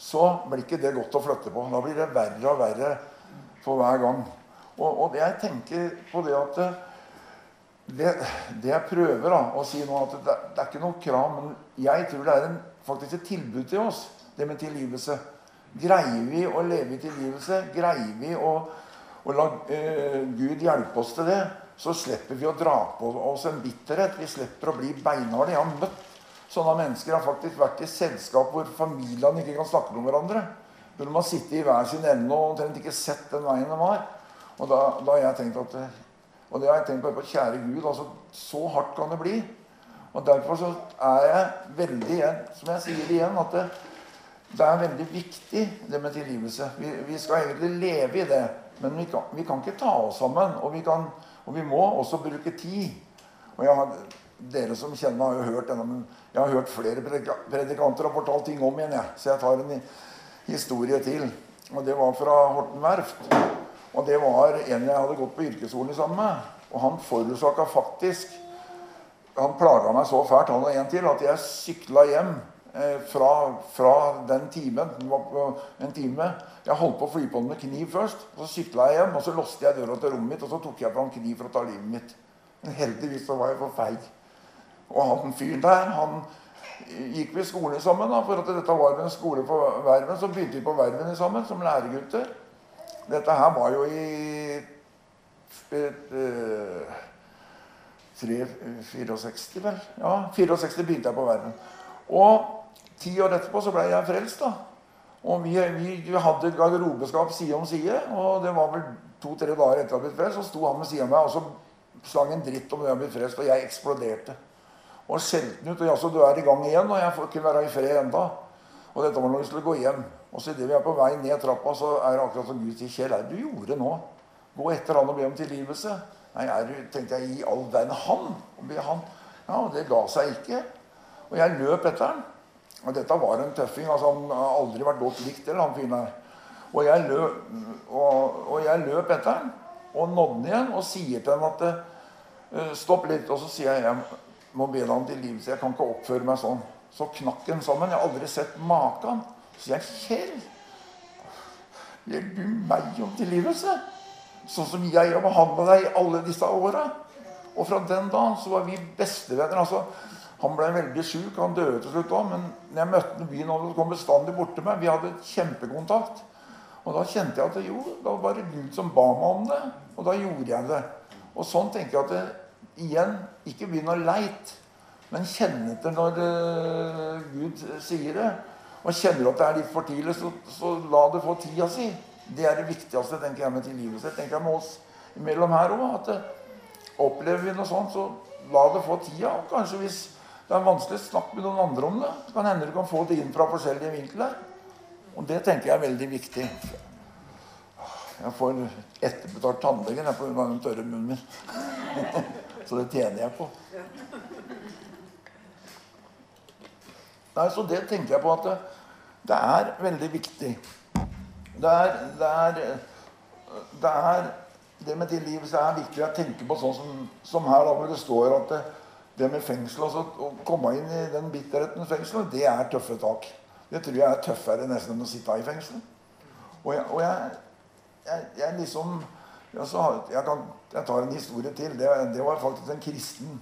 så 0.00 0.30
blir 0.48 0.64
ikke 0.64 0.80
det 0.80 0.94
godt 0.96 1.18
å 1.18 1.22
flytte 1.26 1.52
på. 1.52 1.66
Da 1.72 1.82
blir 1.84 1.98
det 1.98 2.08
verre 2.14 2.54
og 2.54 2.62
verre 2.62 2.94
for 3.64 3.80
hver 3.80 4.00
gang. 4.02 4.24
Og, 4.78 4.88
og 4.88 5.16
jeg 5.18 5.36
tenker 5.42 5.90
på 6.10 6.24
det 6.24 6.34
at 6.38 6.60
det, 7.84 8.14
det 8.62 8.70
jeg 8.70 8.88
prøver 8.88 9.28
da, 9.28 9.42
å 9.54 9.64
si 9.68 9.82
nå, 9.84 9.98
at 10.06 10.16
det, 10.16 10.36
det, 10.54 10.62
er 10.62 10.70
ikke 10.70 10.82
noe 10.82 11.00
krav, 11.02 11.34
men 11.36 11.50
jeg 11.84 12.06
tror 12.10 12.24
det 12.24 12.34
er 12.34 12.46
en, 12.48 12.56
faktisk 12.86 13.18
et 13.18 13.26
tilbud 13.28 13.66
til 13.68 13.82
oss, 13.84 14.06
det 14.36 14.46
med 14.48 14.60
tilgivelse. 14.60 15.18
Greier 15.80 16.24
vi 16.30 16.44
å 16.46 16.62
leve 16.62 16.96
i 16.96 17.02
tilgivelse, 17.02 17.60
greier 17.74 18.14
vi 18.20 18.34
å, 18.36 18.54
å 19.24 19.34
la 19.34 19.46
uh, 19.50 20.20
Gud 20.38 20.62
hjelpe 20.62 21.00
oss 21.02 21.14
til 21.16 21.26
det, 21.28 21.40
så 21.76 21.94
slipper 21.96 22.38
vi 22.38 22.46
å 22.46 22.54
dra 22.54 22.76
på 22.98 23.10
oss 23.32 23.48
en 23.50 23.58
bitterhet. 23.62 24.14
Vi 24.20 24.28
slipper 24.30 24.70
å 24.70 24.76
bli 24.78 24.92
beinharde. 25.02 25.54
Jeg 25.56 25.62
har 25.62 25.78
møtt 25.80 26.10
Sånne 26.54 26.76
mennesker 26.78 27.16
har 27.16 27.24
faktisk 27.24 27.56
vært 27.58 27.80
i 27.82 27.86
selskap 27.90 28.52
hvor 28.54 28.68
familiene 28.76 29.40
ikke 29.42 29.56
kan 29.56 29.66
snakke 29.66 29.96
med 29.96 30.04
hverandre. 30.06 30.42
Når 30.94 31.08
de 31.08 31.14
har 31.16 31.24
sittet 31.26 31.56
i 31.58 31.62
hver 31.66 31.88
sin 31.90 32.04
ende 32.06 32.30
og 32.30 32.52
omtrent 32.52 32.76
ikke 32.78 32.92
sett 32.94 33.24
den 33.32 33.42
veien 33.42 33.66
de 33.66 33.78
var. 33.80 34.04
Og 34.60 34.68
da, 34.70 34.78
da 35.00 35.16
har 35.16 35.24
jeg 35.24 35.38
tenkt 35.40 35.58
at 35.64 35.74
og 36.54 36.60
det 36.62 36.68
har 36.70 36.76
jeg 36.78 36.86
tenkt 36.92 37.02
på, 37.02 37.22
kjære 37.32 37.62
Gud, 37.64 37.82
altså, 37.82 38.04
så 38.30 38.60
hardt 38.70 38.92
kan 38.94 39.10
det 39.10 39.18
bli. 39.18 39.38
Og 40.14 40.26
Derfor 40.26 40.56
så 40.56 40.68
er 41.02 41.24
jeg 41.26 41.46
veldig, 41.76 42.18
som 42.54 42.68
jeg 42.70 42.82
sier 42.84 43.08
igjen, 43.10 43.38
at 43.40 43.54
det, 43.54 43.64
det 44.54 44.66
er 44.66 44.82
veldig 44.84 45.06
viktig 45.10 45.62
det 45.90 46.02
med 46.02 46.14
tilgivelse. 46.14 46.68
Vi, 46.78 46.92
vi, 47.08 47.18
skal 47.18 47.48
egentlig 47.48 47.70
leve 47.82 48.20
i 48.22 48.26
det, 48.30 48.44
men 48.82 48.94
vi 49.00 49.08
kan, 49.10 49.26
vi 49.34 49.46
kan 49.46 49.62
ikke 49.62 49.78
ta 49.80 49.90
oss 50.04 50.20
sammen. 50.22 50.54
Og 50.62 50.70
vi, 50.76 50.84
kan, 50.86 51.08
og 51.44 51.56
vi 51.56 51.64
må 51.66 51.82
også 51.82 52.22
bruke 52.22 52.54
tid. 52.54 52.94
Og 53.56 53.66
jeg 53.66 53.74
har 53.74 53.96
dere 54.54 54.76
som 54.78 54.94
kjenner 54.98 55.32
har 55.32 55.40
jo 55.40 55.56
hørt 55.56 55.68
denne, 55.70 55.86
men 55.88 56.06
jeg 56.34 56.42
har 56.42 56.52
hørt 56.52 56.70
flere 56.70 57.02
predikanter 57.02 58.08
har 58.08 58.14
fortalt 58.14 58.46
ting 58.46 58.62
om 58.62 58.78
igjen. 58.78 58.94
Jeg. 58.94 59.18
Så 59.18 59.30
jeg 59.32 59.42
tar 59.42 59.62
en 59.64 59.82
historie 60.46 61.02
til. 61.02 61.26
Og 61.74 61.84
Det 61.84 61.98
var 61.98 62.14
fra 62.14 62.38
Horten 62.54 62.82
verft. 62.82 63.34
Og 63.94 64.06
det 64.06 64.18
var 64.22 64.58
en 64.58 64.88
jeg 64.88 64.94
hadde 64.94 65.18
gått 65.18 65.36
på 65.36 65.46
yrkesskolen 65.48 65.94
sammen 65.94 66.18
med. 66.18 66.50
Og 66.70 66.80
han 66.82 66.98
forårsaka 67.02 67.66
faktisk 67.70 68.34
Han 69.36 69.56
plaga 69.58 69.92
meg 69.94 70.06
så 70.06 70.20
fælt, 70.28 70.52
han 70.54 70.62
og 70.62 70.74
en 70.74 70.90
til, 70.90 71.06
at 71.10 71.22
jeg 71.24 71.42
sykla 71.42 72.04
hjem 72.06 72.34
eh, 72.74 73.00
fra, 73.10 73.30
fra, 73.74 73.94
den 74.28 74.46
timen. 74.54 74.92
På 75.10 75.46
en 75.80 75.94
time. 75.96 76.28
Jeg 76.66 76.78
holdt 76.78 77.00
på 77.00 77.08
å 77.08 77.14
fly 77.16 77.24
på 77.30 77.42
den 77.42 77.50
med 77.50 77.62
kniv 77.62 77.88
først. 77.92 78.28
Så 78.38 78.50
sykla 78.52 78.90
jeg 78.92 79.00
hjem, 79.00 79.16
og 79.18 79.26
så 79.26 79.34
låste 79.34 79.66
jeg 79.66 79.78
døra 79.80 79.98
til 79.98 80.14
rommet 80.14 80.36
mitt, 80.36 80.46
og 80.46 80.52
så 80.52 80.60
tok 80.62 80.84
jeg 80.84 80.94
fram 80.94 81.10
kniv 81.14 81.34
for 81.40 81.50
å 81.50 81.54
ta 81.56 81.64
livet 81.66 81.90
mitt. 81.96 82.14
Men 82.62 82.78
heldigvis 82.78 83.26
så 83.26 83.36
var 83.40 83.52
jeg 83.52 83.60
for 83.64 83.74
feig. 83.76 84.06
Og 84.94 85.10
han 85.10 85.34
fyren 85.34 85.64
der, 85.64 85.90
han 85.96 86.20
gikk 87.14 87.34
vi 87.34 87.44
skole 87.44 87.80
sammen. 87.80 88.10
da, 88.10 88.22
For 88.26 88.40
at 88.40 88.54
dette 88.54 88.78
var 88.78 89.02
en 89.02 89.10
skole 89.10 89.42
på 89.46 89.58
Verven. 89.84 90.18
Så 90.20 90.30
begynte 90.30 90.58
vi 90.58 90.64
på 90.64 90.76
Verven 90.78 91.16
sammen 91.16 91.44
som 91.48 91.62
læregutter. 91.64 92.30
Dette 93.10 93.32
her 93.36 93.50
var 93.58 93.74
jo 93.74 93.84
i 93.84 94.04
et, 95.74 96.12
uh, 96.12 96.94
64, 98.14 99.62
vel? 99.64 99.80
Ja, 99.98 100.14
64 100.36 100.84
begynte 100.86 101.10
jeg 101.10 101.16
på 101.16 101.26
Verven. 101.26 101.56
Og 102.08 102.46
ti 103.00 103.16
år 103.20 103.34
etterpå 103.36 103.62
så 103.64 103.72
ble 103.74 103.88
jeg 103.90 104.06
frelst. 104.06 104.40
da. 104.44 104.52
Og 105.24 105.42
vi, 105.44 105.56
vi, 105.78 105.96
vi 106.04 106.14
hadde 106.20 106.52
garderobeskap 106.56 107.32
side 107.32 107.56
om 107.56 107.66
side. 107.66 107.98
Og 108.14 108.42
det 108.44 108.54
var 108.54 108.72
vel 108.72 108.82
to-tre 109.22 109.54
dager 109.56 109.82
etter 109.82 109.96
at 109.96 110.02
jeg 110.02 110.06
ble 110.08 110.16
frelst, 110.18 110.38
så 110.38 110.46
sto 110.46 110.66
han 110.68 110.80
ved 110.80 110.90
siden 110.90 111.08
av 111.08 111.14
meg 111.14 111.28
og 111.28 111.34
så 111.34 111.44
sang 112.04 112.32
en 112.34 112.42
dritt 112.44 112.72
om 112.74 112.82
det 112.84 112.90
jeg 112.90 113.00
ble 113.00 113.12
frelst, 113.14 113.38
og 113.40 113.46
jeg 113.48 113.64
eksploderte 113.64 114.34
og 115.08 115.20
skjelte 115.20 115.70
ut. 115.70 115.80
Og 115.80 115.86
jaså, 115.88 116.10
du 116.12 116.20
er 116.24 116.38
i 116.38 116.44
gang 116.44 116.64
igjen, 116.66 116.90
og 116.90 116.98
jeg 117.00 117.12
får 117.16 117.28
ikke 117.28 117.44
være 117.44 117.64
i 117.64 117.72
fred 117.72 118.00
enda. 118.00 118.24
Og 118.94 119.04
dette 119.04 119.20
var 119.20 119.32
når 119.32 119.42
vi 119.42 119.48
skulle 119.48 119.64
gå 119.66 119.74
hjem. 119.82 120.02
Og 120.32 120.42
så 120.42 120.52
idet 120.54 120.68
vi 120.68 120.76
er 120.76 120.84
på 120.84 120.94
vei 120.96 121.12
ned 121.20 121.40
trappa, 121.42 121.74
så 121.76 121.96
er 122.06 122.16
det 122.16 122.24
akkurat 122.24 122.50
som 122.50 122.60
Gud 122.60 122.76
sier, 122.78 122.88
'Kjell, 122.88 123.10
hva 123.10 123.18
er 123.18 123.22
det 123.28 123.36
du 123.36 123.42
gjorde 123.42 123.76
nå?' 123.78 123.98
Gå 124.56 124.70
etter 124.70 124.94
han 124.94 125.08
og 125.08 125.16
be 125.16 125.26
om 125.26 125.32
tilgivelse. 125.34 125.90
Nei, 126.34 126.46
du, 126.66 126.74
tenkte 126.90 127.20
jeg, 127.20 127.38
i 127.38 127.44
all 127.46 127.66
verden 127.72 127.94
han? 127.94 128.30
Han. 128.84 129.02
Ja, 129.46 129.58
det 129.74 129.86
ga 129.88 130.00
seg 130.10 130.32
ikke. 130.32 130.62
Og 131.30 131.36
jeg 131.38 131.58
løp 131.60 131.86
etter 131.86 132.08
han. 132.08 132.22
Og 132.84 132.94
dette 132.96 133.18
var 133.20 133.40
en 133.40 133.54
tøffing. 133.56 133.86
altså 133.90 134.12
Han 134.12 134.32
har 134.32 134.56
aldri 134.58 134.86
vært 134.86 135.02
godt 135.02 135.20
likt, 135.24 135.48
eller 135.48 135.62
han 135.62 135.76
fyren. 135.76 136.08
Og 136.74 136.84
jeg, 136.84 137.04
løp, 137.08 137.36
og, 137.88 138.40
og 138.50 138.64
jeg 138.64 138.82
løp 138.88 139.12
etter 139.14 139.30
han 139.30 139.52
og 139.94 140.08
nådde 140.10 140.34
han 140.34 140.46
igjen 140.48 140.72
og 140.74 140.84
sier 140.84 141.22
til 141.22 141.36
han 141.38 141.44
at 141.52 141.62
uh, 142.54 142.72
Stopp 142.74 143.06
litt. 143.10 143.30
Og 143.30 143.38
så 143.44 143.50
sier 143.50 143.76
jeg 143.76 143.84
jeg 143.86 144.20
må 144.58 144.66
be 144.70 144.82
deg 144.82 144.90
om 144.90 145.06
tilgivelse. 145.06 145.52
Jeg 145.52 145.60
kan 145.60 145.74
ikke 145.74 145.86
oppføre 145.94 146.26
meg 146.26 146.40
sånn. 146.42 146.60
Så 146.94 147.08
knakk 147.14 147.46
han 147.50 147.62
sammen. 147.62 147.90
Jeg 147.90 147.98
har 147.98 148.08
aldri 148.08 148.30
sett 148.30 148.58
maken. 148.58 149.22
Så 149.56 149.68
sier 149.68 149.76
jeg, 149.78 149.86
Kjell, 150.04 150.36
hjelp 152.10 152.34
du 152.36 152.44
meg 152.70 153.02
om 153.02 153.14
tilgivelse? 153.18 153.78
Sånn 154.50 154.68
som 154.68 154.84
jeg 154.90 155.12
har 155.12 155.24
behandla 155.24 155.66
deg 155.70 155.86
i 155.86 155.94
alle 156.00 156.20
disse 156.26 156.48
åra. 156.48 156.84
Og 157.54 157.68
fra 157.68 157.78
den 157.88 158.10
dagen 158.12 158.36
så 158.42 158.50
var 158.56 158.66
vi 158.68 158.78
bestevenner. 158.98 159.62
altså 159.62 159.84
han 160.44 160.56
ble 160.58 160.66
veldig 160.74 161.04
sjuk. 161.06 161.38
Han 161.38 161.54
døde 161.56 161.80
til 161.80 161.94
slutt 161.94 162.12
òg. 162.12 162.30
Men 162.32 162.46
når 162.72 162.82
jeg 162.82 162.92
møtte 162.92 163.14
ham 163.16 163.24
i 163.24 163.30
byen, 163.30 163.52
så 163.52 163.74
kom 163.76 163.92
bestandig 163.94 164.34
bort 164.36 164.54
til 164.56 164.66
meg. 164.66 164.80
Vi 164.82 164.90
hadde 164.90 165.12
kjempekontakt. 165.24 166.24
Og 166.84 166.96
da 166.98 167.04
kjente 167.08 167.40
jeg 167.40 167.48
at 167.48 167.64
jo, 167.64 167.80
da 168.04 168.12
var 168.20 168.36
det 168.36 168.44
Gud 168.52 168.74
som 168.76 168.90
ba 168.92 169.06
meg 169.16 169.28
om 169.30 169.46
det. 169.48 169.60
Og 169.96 170.08
da 170.08 170.16
gjorde 170.18 170.50
jeg 170.50 170.68
det. 170.68 170.82
Og 171.34 171.48
sånn 171.48 171.70
tenker 171.72 171.96
jeg 171.96 172.04
at 172.04 172.12
det, 172.12 172.24
igjen, 172.84 173.14
ikke 173.48 173.70
begynn 173.70 173.92
å 173.92 173.96
leite, 173.98 174.58
men 175.14 175.26
kjenn 175.28 175.68
etter 175.70 175.94
når 175.94 176.16
uh, 176.18 177.24
Gud 177.32 177.60
sier 177.82 178.18
det. 178.18 178.30
Og 178.84 178.92
kjenner 178.92 179.22
du 179.22 179.30
at 179.30 179.40
det 179.40 179.46
er 179.46 179.58
litt 179.60 179.70
for 179.72 179.86
tidlig, 179.88 180.14
så, 180.18 180.30
så, 180.50 180.74
la 180.92 181.04
det 181.14 181.22
få 181.24 181.36
tida 181.40 181.68
si. 181.72 181.88
Det 182.32 182.46
er 182.48 182.56
det 182.56 182.68
viktigste 182.70 183.20
tenker 183.20 183.44
jeg 183.44 183.52
med 183.52 183.66
tilgivelse. 183.66 184.14
tenker 184.16 184.38
jeg 184.38 184.44
med 184.44 184.54
oss 184.56 184.78
imellom 185.16 185.52
her 185.52 185.74
òg. 185.74 185.84
At, 185.98 186.08
opplever 186.98 187.42
vi 187.44 187.54
noe 187.56 187.68
sånt, 187.68 187.92
så 187.92 188.08
la 188.52 188.64
det 188.74 188.84
få 188.86 188.98
tida. 189.04 189.34
Og 189.40 189.50
kanskje 189.50 189.80
hvis 189.82 190.00
det 190.48 190.56
er 190.56 190.64
vanskelig, 190.64 191.00
snakk 191.00 191.32
med 191.34 191.46
noen 191.46 191.62
andre 191.68 191.86
om 191.88 192.00
det. 192.02 192.10
Så 192.26 192.36
kan 192.36 192.48
hende 192.48 192.68
du 192.68 192.74
kan 192.74 192.88
få 192.88 193.04
det 193.08 193.20
inn 193.20 193.32
fra 193.32 193.48
forskjellige 193.52 193.92
vinkler. 193.94 194.34
Og 195.14 195.26
det 195.28 195.40
tenker 195.46 195.70
jeg 195.70 195.76
er 195.76 195.86
veldig 195.86 196.08
viktig. 196.10 196.48
Jeg 198.14 198.32
får 198.38 198.60
etterbetalt 199.02 199.60
tannlegen 199.62 200.10
pga. 200.14 200.46
den 200.48 200.60
tørre 200.60 200.84
munnen 200.84 201.06
min. 201.06 201.18
så 202.66 202.78
det 202.78 202.90
tjener 202.92 203.24
jeg 203.24 203.32
på. 203.38 203.48
Nei, 207.34 207.48
Så 207.50 207.62
det 207.66 207.88
tenker 207.88 208.14
jeg 208.14 208.22
på 208.22 208.32
at 208.32 208.44
det, 208.46 208.56
det 209.26 209.36
er 209.36 209.72
veldig 209.82 210.12
viktig. 210.12 210.52
Det 211.60 211.70
er, 211.70 211.92
det 212.18 212.30
er, 212.30 212.78
det 213.82 213.90
er 213.90 214.30
det 214.86 214.96
med 214.98 215.08
tilgivelse 215.08 215.56
er 215.56 215.78
viktig 215.78 216.02
å 216.04 216.12
tenke 216.16 216.46
på 216.48 216.56
sånn 216.60 216.74
som, 216.76 217.04
som 217.24 217.46
her, 217.48 217.64
da, 217.64 217.74
hvor 217.78 217.88
det 217.88 217.98
står 218.00 218.34
at 218.40 218.50
det, 218.52 218.60
det 219.20 219.30
med 219.32 219.44
fengsel 219.46 219.86
altså, 219.86 220.02
Å 220.02 220.30
komme 220.46 220.74
inn 220.76 220.90
i 220.90 221.04
den 221.12 221.30
bitterhetens 221.32 221.88
fengsel, 221.88 222.26
det 222.32 222.44
er 222.50 222.66
tøffe 222.72 222.98
tak. 223.00 223.28
Det 223.70 223.80
tror 223.84 223.98
jeg 223.98 224.08
er 224.08 224.22
tøffere 224.24 224.68
nesten 224.68 224.96
enn 224.96 225.06
å 225.06 225.08
sitte 225.08 225.38
i 225.38 225.46
fengsel. 225.46 225.80
Og 226.64 226.74
jeg, 226.74 226.84
og 226.90 227.00
jeg, 227.04 227.30
jeg, 228.08 228.26
jeg 228.40 228.58
liksom 228.58 228.98
jeg, 229.54 230.22
kan, 230.26 230.44
jeg, 230.72 230.82
tar 230.86 231.02
en 231.04 231.14
historie 231.14 231.52
til. 231.54 231.74
Det, 231.78 231.90
det, 232.14 232.22
var 232.26 232.40
faktisk 232.42 232.72
en 232.74 232.82
kristen. 232.82 233.34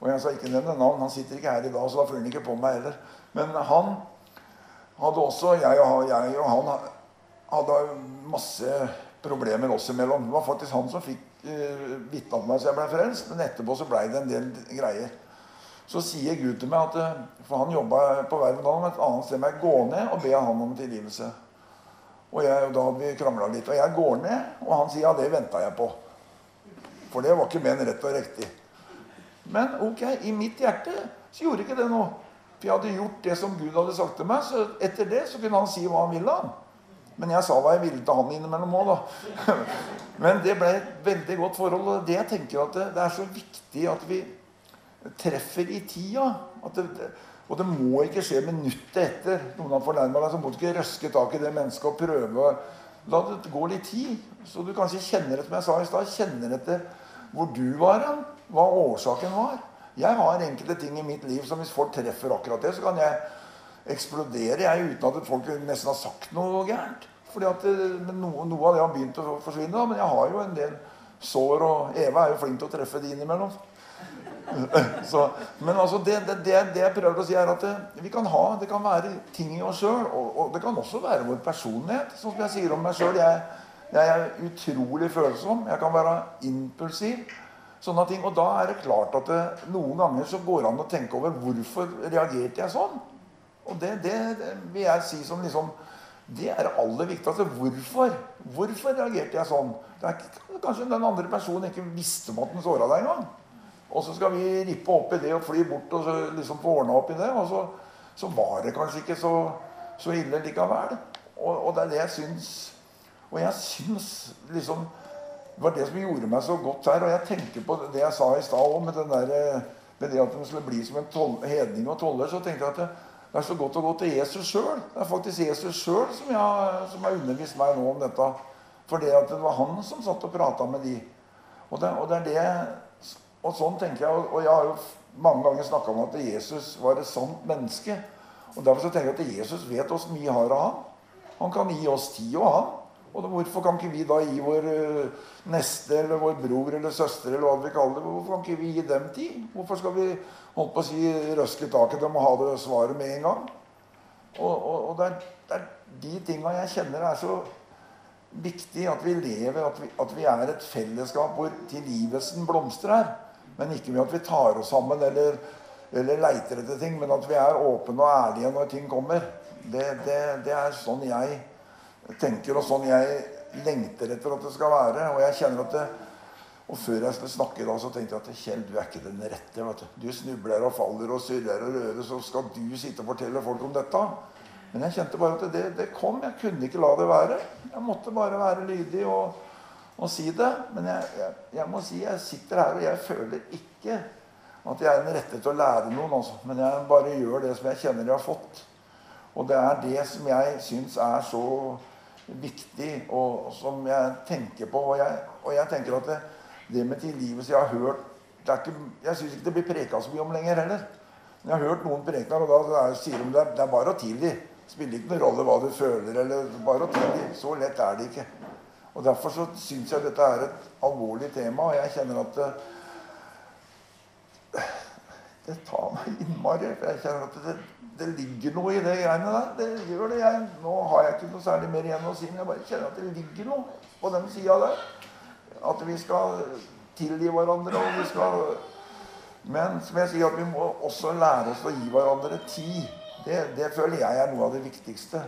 Og 0.00 0.08
jeg 0.08 0.22
sa 0.22 0.32
ikke 0.32 0.52
nevne 0.52 0.76
navn. 0.78 1.02
Han 1.04 1.12
sitter 1.12 1.36
ikke 1.36 1.52
her 1.52 1.66
i 1.68 1.72
dag, 1.72 1.90
så 1.90 2.00
da 2.00 2.06
følger 2.08 2.22
han 2.24 2.30
ikke 2.32 2.46
på 2.46 2.56
meg 2.56 2.78
heller. 2.78 2.96
Men 3.36 3.52
han 3.52 3.90
hadde 4.98 5.24
også 5.28 5.52
Jeg 5.60 5.80
og, 5.84 6.08
jeg 6.08 6.38
og 6.38 6.48
han 6.50 6.88
hadde 7.48 7.78
masse 8.28 8.88
problemer 9.22 9.70
oss 9.74 9.90
imellom. 9.90 10.26
Det 10.26 10.32
var 10.32 10.44
faktisk 10.46 10.72
han 10.72 10.90
som 10.92 11.02
fikk 11.02 11.24
uh, 11.44 11.96
vitne 12.12 12.38
om 12.38 12.46
meg 12.48 12.60
så 12.60 12.70
jeg 12.70 12.78
ble 12.78 12.86
frelst. 12.92 13.30
Men 13.32 13.46
etterpå 13.46 13.76
så 13.78 13.88
blei 13.88 14.06
det 14.12 14.22
en 14.22 14.30
del 14.30 14.50
greier. 14.70 15.10
Så 15.88 16.02
sier 16.04 16.36
Gud 16.36 16.58
til 16.60 16.68
meg 16.68 16.90
at 16.90 16.96
eh, 17.00 17.20
For 17.48 17.62
han 17.62 17.70
jobba 17.72 18.26
på 18.28 18.36
Verdendalen 18.42 18.90
et 18.90 18.98
annet 19.00 19.24
sted. 19.24 19.40
meg 19.40 19.56
gå 19.62 19.72
ned 19.88 20.10
og 20.12 20.20
be 20.20 20.34
han 20.34 20.60
om 20.66 20.74
tilgivelse. 20.76 21.30
Og, 22.28 22.42
jeg, 22.44 22.66
og 22.66 22.74
da 22.76 22.82
hadde 22.84 23.00
vi 23.00 23.14
krangla 23.16 23.48
litt. 23.48 23.70
Og 23.72 23.78
jeg 23.78 23.94
går 23.96 24.18
ned, 24.20 24.50
og 24.66 24.74
han 24.74 24.90
sier 24.92 25.06
ja, 25.06 25.14
det 25.16 25.30
venta 25.32 25.62
jeg 25.64 25.72
på. 25.78 25.88
For 27.08 27.24
det 27.24 27.32
var 27.32 27.48
ikke 27.48 27.64
men 27.64 27.80
rett 27.88 28.04
og 28.04 28.12
riktig. 28.12 28.50
Men 29.48 29.78
ok, 29.86 30.04
i 30.28 30.34
mitt 30.36 30.60
hjerte 30.60 30.92
så 31.32 31.46
gjorde 31.46 31.64
ikke 31.64 31.78
det 31.78 31.88
noe. 31.88 32.10
For 32.58 32.68
jeg 32.68 32.74
hadde 32.74 32.96
gjort 32.98 33.24
det 33.24 33.38
som 33.40 33.56
Gud 33.56 33.72
hadde 33.72 33.96
sagt 33.96 34.18
til 34.20 34.28
meg. 34.28 34.44
Så 34.44 34.66
etter 34.84 35.08
det 35.08 35.24
så 35.30 35.40
kunne 35.40 35.62
han 35.62 35.72
si 35.72 35.86
hva 35.88 36.04
han 36.04 36.12
ville. 36.12 36.36
han. 36.36 36.52
Men 37.18 37.34
jeg 37.34 37.46
sa 37.46 37.56
hva 37.58 37.74
jeg 37.74 37.84
ville 37.86 38.02
til 38.06 38.18
han 38.20 38.34
innimellom 38.36 38.74
òg, 38.78 38.90
da. 38.92 39.56
Men 40.22 40.42
det 40.42 40.54
ble 40.58 40.70
et 40.76 40.90
veldig 41.06 41.38
godt 41.40 41.58
forhold. 41.58 41.88
Og 41.92 42.04
det 42.06 42.18
jeg 42.18 42.30
tenker 42.34 42.62
at 42.64 42.78
det, 42.78 43.02
er 43.02 43.14
så 43.14 43.26
viktig 43.26 43.86
at 43.90 44.04
vi 44.08 44.20
treffer 45.18 45.70
i 45.74 45.80
tida. 45.88 46.28
Det, 46.74 47.10
og 47.48 47.58
det 47.58 47.66
må 47.68 48.04
ikke 48.04 48.22
skje 48.24 48.42
minuttet 48.46 49.02
etter 49.02 49.46
noen 49.58 49.76
har 49.76 49.84
fornærma 49.84 50.22
deg. 50.24 50.34
Så 50.34 50.42
må 50.42 50.50
du 50.50 50.58
ikke 50.58 50.76
røske 50.78 51.10
tak 51.14 51.34
i 51.34 51.42
det 51.42 51.54
mennesket 51.54 51.90
og 51.90 51.98
prøve 52.00 52.50
La 53.08 53.22
det 53.24 53.48
gå 53.48 53.62
litt 53.70 53.86
tid. 53.88 54.18
Så 54.44 54.60
du 54.64 54.74
kanskje 54.76 55.00
kjenner 55.00 55.38
etter, 55.38 55.48
som 55.48 55.56
jeg 55.56 55.64
sa 55.64 55.76
i 55.80 55.86
stad, 55.88 56.10
kjenner 56.12 56.54
etter 56.58 56.82
hvor 57.32 57.48
du 57.56 57.78
var 57.80 58.02
hen. 58.04 58.18
Hva 58.52 58.64
årsaken 58.82 59.32
var. 59.32 59.58
Jeg 59.98 60.14
har 60.18 60.44
enkelte 60.44 60.76
ting 60.78 60.98
i 61.00 61.04
mitt 61.06 61.24
liv 61.26 61.42
som 61.48 61.60
hvis 61.60 61.72
folk 61.74 61.90
treffer 61.94 62.32
akkurat 62.32 62.62
det, 62.62 62.74
så 62.76 62.84
kan 62.84 63.00
jeg 63.00 63.16
eksploderer 63.92 64.64
jeg 64.66 64.90
uten 64.92 65.08
at 65.08 65.28
folk 65.28 65.48
nesten 65.64 65.92
har 65.92 65.98
sagt 65.98 66.30
noe 66.36 66.64
gærent. 66.68 67.08
Fordi 67.32 67.48
at 67.48 67.64
eh, 67.68 68.12
noe, 68.12 68.46
noe, 68.48 68.68
av 68.68 68.76
det 68.76 68.82
har 68.82 68.94
begynt 68.94 69.20
å 69.20 69.38
forsvinne. 69.44 69.72
Da. 69.74 69.86
Men 69.88 70.00
jeg 70.00 70.12
har 70.14 70.32
jo 70.32 70.44
en 70.44 70.54
del 70.56 70.76
sår, 71.20 71.64
og 71.66 71.98
Eva 71.98 72.24
er 72.24 72.34
jo 72.34 72.40
flink 72.42 72.60
til 72.60 72.68
å 72.68 72.72
treffe 72.72 73.02
de 73.02 73.12
innimellom. 73.14 73.52
Så, 75.10 75.26
men 75.58 75.76
altså 75.76 75.98
det, 75.98 76.22
det, 76.26 76.38
det, 76.46 76.80
jeg 76.80 76.94
prøver 76.96 77.20
å 77.20 77.26
si, 77.26 77.36
er 77.36 77.50
at 77.52 77.64
eh, 77.68 77.80
vi 78.00 78.12
kan 78.12 78.26
ha, 78.32 78.44
det 78.60 78.68
kan 78.70 78.84
være 78.84 79.12
ting 79.36 79.52
i 79.58 79.64
oss 79.64 79.82
sjøl. 79.82 80.06
Og, 80.06 80.30
og, 80.30 80.54
det 80.54 80.62
kan 80.64 80.78
også 80.78 81.02
være 81.04 81.26
vår 81.28 81.42
personlighet. 81.44 82.16
Sånn 82.16 82.32
som 82.32 82.46
jeg 82.46 82.54
sier 82.56 82.76
om 82.76 82.86
meg 82.86 82.96
sjøl. 82.96 83.18
Jeg, 83.18 83.42
jeg, 83.92 84.14
er 84.14 84.48
utrolig 84.48 85.12
følsom. 85.12 85.66
Jeg 85.68 85.82
kan 85.82 85.94
være 85.94 86.16
impulsiv. 86.48 87.36
Sånne 87.84 88.08
ting, 88.08 88.24
Og 88.26 88.32
da 88.34 88.48
er 88.62 88.72
det 88.72 88.80
klart 88.82 89.12
at 89.14 89.28
det, 89.30 89.42
noen 89.70 90.00
ganger 90.00 90.24
så 90.26 90.40
går 90.42 90.64
det 90.64 90.72
an 90.72 90.82
å 90.82 90.88
tenke 90.90 91.14
over 91.20 91.36
hvorfor 91.44 91.92
reagerte 92.08 92.64
jeg 92.64 92.72
sånn. 92.74 92.96
Og 93.68 93.76
det, 93.80 93.98
det, 94.02 94.16
vil 94.72 94.82
jeg 94.82 95.04
si 95.04 95.20
som 95.24 95.42
liksom 95.44 95.70
Det 96.28 96.50
er 96.52 96.66
det 96.66 96.76
aller 96.76 97.06
viktigste. 97.08 97.44
Hvorfor? 97.44 98.14
Hvorfor 98.54 98.96
reagerte 98.96 99.38
jeg 99.38 99.48
sånn? 99.48 99.70
Det 100.00 100.10
er 100.10 100.18
Kanskje 100.62 100.88
den 100.90 101.04
andre 101.04 101.28
personen 101.30 101.70
ikke 101.70 101.84
visste 101.94 102.34
om 102.34 102.42
at 102.42 102.52
den 102.52 102.64
såra 102.64 102.88
deg 102.90 103.04
engang. 103.04 103.28
Og 103.90 104.04
så 104.04 104.14
skal 104.14 104.34
vi 104.34 104.64
rippe 104.68 104.92
opp 104.92 105.14
i 105.16 105.20
det 105.22 105.32
og 105.32 105.44
fly 105.46 105.62
bort 105.68 105.94
og 105.96 106.08
liksom 106.36 106.60
få 106.60 106.80
ordna 106.82 106.98
opp 106.98 107.12
i 107.14 107.16
det. 107.16 107.30
Og 107.32 107.48
så, 107.48 107.62
så, 108.18 108.28
var 108.36 108.60
det 108.64 108.74
kanskje 108.76 109.00
ikke 109.04 109.16
så, 109.16 109.32
så 109.98 110.12
ille 110.12 110.42
likevel. 110.44 110.96
Og, 111.38 111.52
og, 111.54 111.70
det 111.76 111.84
er 111.84 111.92
det 111.92 112.00
jeg 112.02 112.10
syns 112.16 112.48
Og 113.30 113.36
jeg 113.38 113.52
syns 113.54 114.06
liksom 114.50 114.80
Det 115.54 115.62
var 115.62 115.74
det 115.76 115.84
som 115.86 115.98
gjorde 116.00 116.30
meg 116.30 116.42
så 116.42 116.56
godt 116.62 116.90
her. 116.92 117.06
Og 117.06 117.14
jeg 117.14 117.26
tenker 117.28 117.66
på 117.66 117.78
det 117.92 118.02
jeg 118.02 118.16
sa 118.18 118.32
i 118.36 118.42
stad 118.44 118.58
òg, 118.76 118.82
med, 118.84 119.00
med, 119.08 120.10
det 120.10 120.20
at 120.20 120.34
de 120.34 120.44
skulle 120.46 120.66
bli 120.66 120.84
som 120.84 121.00
en 121.00 121.08
tol, 121.12 121.38
hedning 121.46 121.88
og 121.88 121.98
toller. 121.98 122.28
Så 122.28 122.42
tenkte 122.44 122.66
jeg 122.66 122.74
at 122.76 123.07
det 123.32 123.38
er 123.38 123.44
så 123.44 123.54
godt 123.60 123.76
å 123.76 123.84
gå 123.84 123.90
til 124.00 124.14
Jesus 124.16 124.48
sjøl. 124.48 124.78
Det 124.94 125.02
er 125.02 125.08
faktisk 125.08 125.42
Jesus 125.44 125.82
sjøl 125.82 126.06
som, 126.16 126.30
som, 126.92 127.02
har 127.04 127.16
undervist 127.18 127.58
meg 127.60 127.76
nå 127.76 127.90
om 127.90 127.98
dette. 128.00 128.28
For 128.88 129.04
det, 129.04 129.12
det 129.28 129.40
var 129.42 129.58
han 129.58 129.82
som 129.84 130.00
satt 130.04 130.24
og 130.24 130.32
prata 130.32 130.64
med 130.68 130.80
de. 130.86 130.94
Og, 131.68 131.76
det, 131.82 131.90
og, 132.00 132.08
det, 132.08 132.22
det, 132.30 133.16
og 133.44 133.52
sånn 133.58 133.76
tenker 133.80 134.06
jeg. 134.06 134.22
Og 134.32 134.40
jeg 134.40 134.48
har 134.48 134.70
jo 134.70 134.78
mange 135.20 135.44
ganger 135.44 135.68
snakka 135.68 135.92
om 135.92 136.06
at 136.06 136.16
Jesus 136.22 136.72
var 136.80 136.96
et 136.96 137.10
sant 137.10 137.44
menneske. 137.48 137.98
Og 138.54 138.62
Derfor 138.64 138.86
så 138.86 138.92
tenker 138.94 139.12
jeg 139.12 139.18
at 139.18 139.36
Jesus 139.42 139.68
vet 139.68 139.92
oss 139.92 140.08
mye 140.08 140.32
har 140.32 140.56
av 140.56 140.64
han. 140.64 140.78
Han 141.42 141.52
kan 141.54 141.68
gi 141.70 141.84
oss 141.90 142.14
tid 142.16 142.32
og 142.40 142.48
han. 142.48 142.70
Og 143.18 143.26
hvorfor 143.32 143.64
kan 143.64 143.78
ikke 143.78 143.90
vi 143.90 144.04
da 144.06 144.20
gi 144.22 144.38
vår 144.42 144.66
eh, 144.70 145.30
neste 145.50 145.96
eller 146.04 146.20
vår 146.22 146.36
bror 146.38 146.76
eller 146.78 146.94
søster 146.94 147.32
eller 147.32 147.46
hva 147.48 147.56
vi 147.64 147.72
kaller 147.74 147.98
det, 147.98 148.12
hvorfor 148.14 148.36
kan 148.36 148.44
ikke 148.44 148.60
vi 148.60 148.74
gi 148.76 148.84
dem 148.86 149.08
tid? 149.14 149.40
Hvorfor 149.54 149.80
skal 149.80 149.94
vi 149.96 150.08
holdt 150.54 150.74
på 150.76 150.84
å 150.84 150.86
si, 150.86 151.00
røske 151.38 151.70
taket? 151.72 151.98
dem 152.04 152.18
og 152.18 152.26
ha 152.26 152.34
det 152.44 152.60
svaret 152.62 152.98
med 152.98 153.16
en 153.16 153.26
gang. 153.26 153.48
Og, 154.38 154.54
og, 154.54 154.76
og 154.90 155.00
det, 155.00 155.08
er, 155.08 155.30
det, 155.48 155.58
er, 155.58 155.66
de 156.04 156.20
tinga 156.28 156.54
jeg 156.60 156.74
kjenner 156.76 157.08
er 157.08 157.18
så 157.18 157.40
viktig 158.44 158.86
at 158.86 159.02
vi 159.02 159.16
lever, 159.18 159.60
at 159.64 159.82
vi, 159.82 159.90
at 160.04 160.14
vi 160.14 160.26
er 160.28 160.52
et 160.52 160.70
fellesskap 160.70 161.34
hvor 161.34 161.50
tilgivelsen 161.72 162.46
blomstrer. 162.46 163.16
Men 163.58 163.74
ikke 163.74 163.90
med 163.90 164.04
at 164.04 164.14
vi 164.14 164.22
tar 164.22 164.60
oss 164.60 164.70
sammen 164.70 165.02
eller, 165.02 165.40
eller 165.90 166.22
leiter 166.22 166.62
etter 166.62 166.78
ting, 166.78 167.00
men 167.00 167.10
at 167.10 167.26
vi 167.26 167.34
er 167.34 167.58
åpne 167.58 167.98
og 167.98 168.10
ærlige 168.14 168.54
når 168.54 168.74
ting 168.76 168.90
kommer. 168.90 169.26
Det, 169.64 169.86
det, 170.06 170.20
det 170.46 170.54
er 170.54 170.76
sånn 170.76 171.02
jeg 171.08 171.40
tenker, 172.16 172.56
og 172.56 172.64
sånn 172.64 172.86
jeg 172.88 173.18
lengter 173.66 174.14
etter 174.14 174.34
at 174.34 174.44
det 174.44 174.52
skal 174.54 174.72
være. 174.72 175.08
Og 175.14 175.22
jeg 175.26 175.36
kjenner 175.42 175.64
at 175.66 175.74
det, 175.76 175.86
og 176.68 176.76
før 176.76 177.06
jeg 177.06 177.16
skulle 177.16 177.66
da, 177.68 177.76
så 177.80 177.90
tenkte 177.92 178.16
jeg 178.16 178.20
at 178.20 178.40
Kjell, 178.42 178.64
du 178.68 178.74
er 178.76 178.88
ikke 178.88 179.04
den 179.04 179.20
rette. 179.24 179.64
vet 179.64 179.84
Du 179.96 180.06
Du 180.06 180.12
snubler 180.12 180.64
og 180.64 180.74
faller 180.76 181.12
og 181.12 181.20
surrer 181.24 181.64
og 181.64 181.76
rører, 181.76 182.02
så 182.04 182.20
skal 182.20 182.50
du 182.54 182.76
sitte 182.76 183.00
og 183.00 183.14
fortelle 183.14 183.42
folk 183.42 183.62
om 183.64 183.72
dette. 183.72 184.02
Men 184.72 184.84
jeg 184.84 184.98
kjente 184.98 185.20
bare 185.20 185.38
at 185.38 185.52
det, 185.52 185.64
det 185.78 185.92
kom. 185.96 186.20
Jeg 186.22 186.36
kunne 186.42 186.68
ikke 186.68 186.80
la 186.80 186.94
det 186.98 187.08
være. 187.08 187.38
Jeg 187.72 187.82
måtte 187.82 188.12
bare 188.12 188.40
være 188.40 188.66
lydig 188.68 189.06
og, 189.08 189.32
og 189.96 190.10
si 190.12 190.28
det. 190.28 190.50
Men 190.76 190.90
jeg, 190.90 191.08
jeg, 191.18 191.36
jeg, 191.56 191.68
må 191.72 191.80
si 191.80 192.02
jeg 192.02 192.20
sitter 192.20 192.60
her, 192.60 192.76
og 192.76 192.84
jeg 192.84 192.98
føler 193.06 193.52
ikke 193.56 194.00
at 194.68 194.82
jeg 194.84 194.92
er 194.92 195.06
den 195.06 195.16
rette 195.16 195.38
til 195.40 195.54
å 195.54 195.56
lære 195.56 195.92
noen. 195.94 196.12
Altså. 196.18 196.36
Men 196.44 196.60
jeg 196.60 196.88
bare 196.90 197.16
gjør 197.16 197.46
det 197.46 197.54
som 197.56 197.70
jeg 197.70 197.80
kjenner 197.80 198.04
jeg 198.04 198.12
har 198.18 198.26
fått. 198.26 198.64
Og 199.38 199.48
det 199.48 199.56
er 199.56 199.80
det 199.86 200.04
som 200.10 200.28
jeg 200.28 200.60
syns 200.66 200.98
er 201.00 201.24
så 201.24 201.44
viktig, 202.28 202.92
og 203.14 203.52
som 203.56 203.86
jeg 203.88 204.12
tenker 204.28 204.70
på. 204.70 204.82
Og 204.92 204.98
jeg, 205.00 205.16
og 205.44 205.54
jeg 205.54 205.70
tenker 205.70 205.96
at 205.96 206.10
det, 206.10 206.18
det, 206.68 206.84
med 206.86 207.00
tilgivelse 207.00 207.52
Jeg 207.52 207.60
har 207.60 207.78
hørt 207.78 208.04
ikke, 208.44 208.74
Jeg 209.04 209.16
syns 209.16 209.34
ikke 209.34 209.44
det 209.44 209.54
blir 209.56 209.66
preka 209.68 210.00
så 210.00 210.12
mye 210.12 210.24
om 210.24 210.32
lenger 210.32 210.60
heller. 210.62 210.84
Men 211.42 211.50
jeg 211.50 211.58
har 211.58 211.68
hørt 211.68 211.84
noen 211.86 212.04
prekener, 212.04 212.44
og 212.44 212.70
da 212.72 212.84
sier 212.98 213.18
de 213.18 213.32
det, 213.32 213.44
det 213.56 213.64
er 213.64 213.72
bare 213.72 213.94
å 213.94 213.98
tilgi. 214.00 214.32
Spiller 214.68 214.98
ikke 214.98 215.14
noen 215.14 215.22
rolle 215.22 215.44
hva 215.48 215.58
du 215.62 215.68
føler, 215.72 216.20
eller 216.22 216.48
bare 216.66 216.88
å 216.88 216.92
tilgi. 216.92 217.28
Så 217.36 217.54
lett 217.60 217.78
er 217.80 217.98
det 217.98 218.08
ikke. 218.10 218.26
Og 218.94 219.04
Derfor 219.04 219.30
så 219.30 219.46
syns 219.56 219.92
jeg 219.92 220.04
dette 220.04 220.24
er 220.26 220.44
et 220.48 220.68
alvorlig 220.84 221.30
tema, 221.32 221.68
og 221.70 221.76
jeg 221.78 221.92
kjenner 221.94 222.20
at 222.24 222.38
det, 222.38 222.50
det 225.46 225.58
tar 225.68 225.92
meg 225.94 226.24
innmari. 226.24 226.72
For 226.80 226.90
jeg 226.90 227.02
kjenner 227.04 227.28
at 227.28 227.38
det, 227.44 227.56
det 227.98 228.06
ligger 228.14 228.54
noe 228.54 228.74
i 228.76 228.82
det 228.82 228.94
greiene 229.00 229.30
der. 229.34 229.46
Det 229.58 229.68
gjør 229.90 230.12
det. 230.12 230.20
Jeg, 230.22 230.42
nå 230.62 230.74
har 230.92 231.04
jeg 231.04 231.14
ikke 231.16 231.30
noe 231.32 231.42
særlig 231.42 231.70
mer 231.72 231.88
igjen 231.88 232.06
å 232.06 232.14
si, 232.14 232.28
men 232.30 232.42
jeg 232.42 232.50
bare 232.50 232.66
kjenner 232.68 232.90
at 232.92 233.00
det 233.00 233.14
ligger 233.16 233.48
noe 233.50 233.78
på 233.98 234.12
den 234.14 234.28
sida 234.30 234.58
der. 234.62 234.84
At 235.72 235.82
vi 235.88 235.96
skal 235.98 236.42
tilgi 236.98 237.32
hverandre. 237.34 237.80
og 237.80 237.98
vi 237.98 238.06
skal... 238.12 238.38
Men 239.48 239.80
som 239.82 239.98
jeg 240.02 240.12
sier, 240.12 240.28
at 240.28 240.38
vi 240.38 240.46
må 240.46 240.66
også 240.84 241.14
lære 241.16 241.54
oss 241.54 241.66
å 241.66 241.74
gi 241.74 241.90
hverandre 241.90 242.38
tid. 242.46 242.86
Det, 243.24 243.42
det 243.56 243.72
føler 243.74 244.02
jeg 244.02 244.22
er 244.22 244.32
noe 244.34 244.46
av 244.46 244.54
det 244.54 244.62
viktigste. 244.66 245.22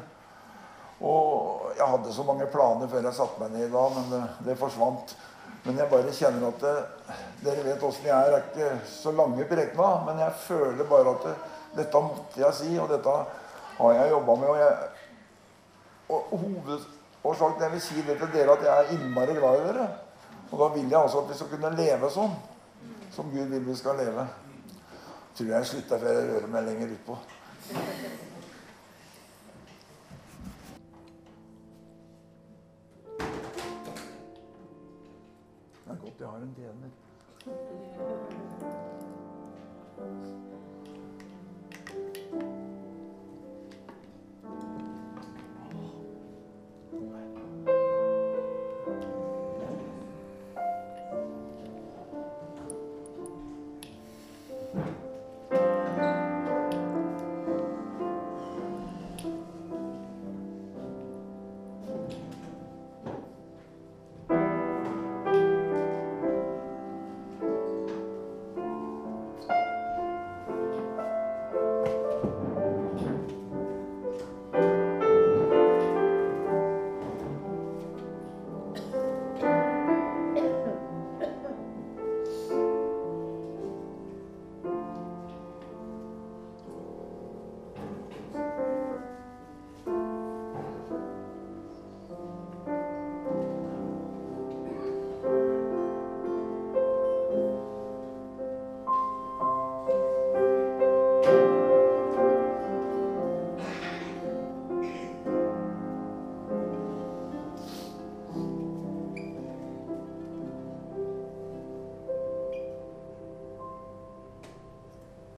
Og 1.00 1.70
jeg 1.78 1.90
hadde 1.90 2.12
så 2.12 2.26
mange 2.28 2.46
planer 2.52 2.90
før 2.92 3.06
jeg 3.08 3.16
satte 3.16 3.40
meg 3.40 3.54
ned 3.54 3.66
i 3.66 3.72
dag, 3.72 3.94
men 3.96 4.10
det, 4.12 4.24
det 4.46 4.58
forsvant. 4.60 5.14
Men 5.64 5.80
jeg 5.80 5.90
bare 5.90 6.12
kjenner 6.16 6.50
at 6.52 6.62
det, 6.64 6.76
Dere 7.40 7.64
vet 7.64 7.82
åssen 7.84 8.06
jeg 8.06 8.14
er. 8.14 8.30
Det 8.30 8.36
er 8.36 8.76
ikke 8.76 8.90
så 8.92 9.12
lange 9.16 9.46
prekena, 9.48 9.94
men 10.06 10.20
jeg 10.20 10.42
føler 10.44 10.88
bare 10.88 11.14
at 11.16 11.26
det, 11.26 11.38
dette 11.76 12.02
måtte 12.02 12.40
jeg 12.40 12.54
si, 12.54 12.70
og 12.78 12.88
dette 12.90 13.16
har 13.78 13.92
jeg 13.98 14.10
jobba 14.10 14.34
med. 14.34 14.48
Og, 14.48 14.58
jeg, 14.58 14.72
og 16.08 16.38
hovedårsaken 16.44 17.62
jeg 17.62 17.72
vil 17.72 17.82
si 17.84 18.02
det 18.06 18.18
til 18.18 18.32
dere, 18.34 18.56
at 18.56 18.64
jeg 18.66 18.78
er 18.78 18.94
innmari 18.96 19.34
glad 19.38 19.60
i 19.60 19.66
dere. 19.68 19.88
Og 20.50 20.58
da 20.58 20.68
vil 20.74 20.90
jeg 20.90 21.00
altså 21.00 21.18
at 21.22 21.28
vi 21.30 21.34
skal 21.38 21.52
kunne 21.52 21.76
leve 21.76 22.10
sånn 22.10 22.34
som 23.14 23.30
Gud 23.30 23.52
vil 23.52 23.66
vi 23.66 23.74
skal 23.78 23.98
leve. 23.98 24.26
Tror 25.36 25.52
jeg 25.54 25.66
slutter 25.66 25.98
før 25.98 26.18
jeg 26.18 26.30
rører 26.30 26.50
meg 26.50 26.66
lenger 26.66 26.96
utpå. 26.96 27.18
Det 35.84 35.90
er 35.90 36.02
godt 36.02 36.20
jeg 36.20 36.28
har 36.28 36.36
en 36.36 36.54
tjener. 36.58 36.90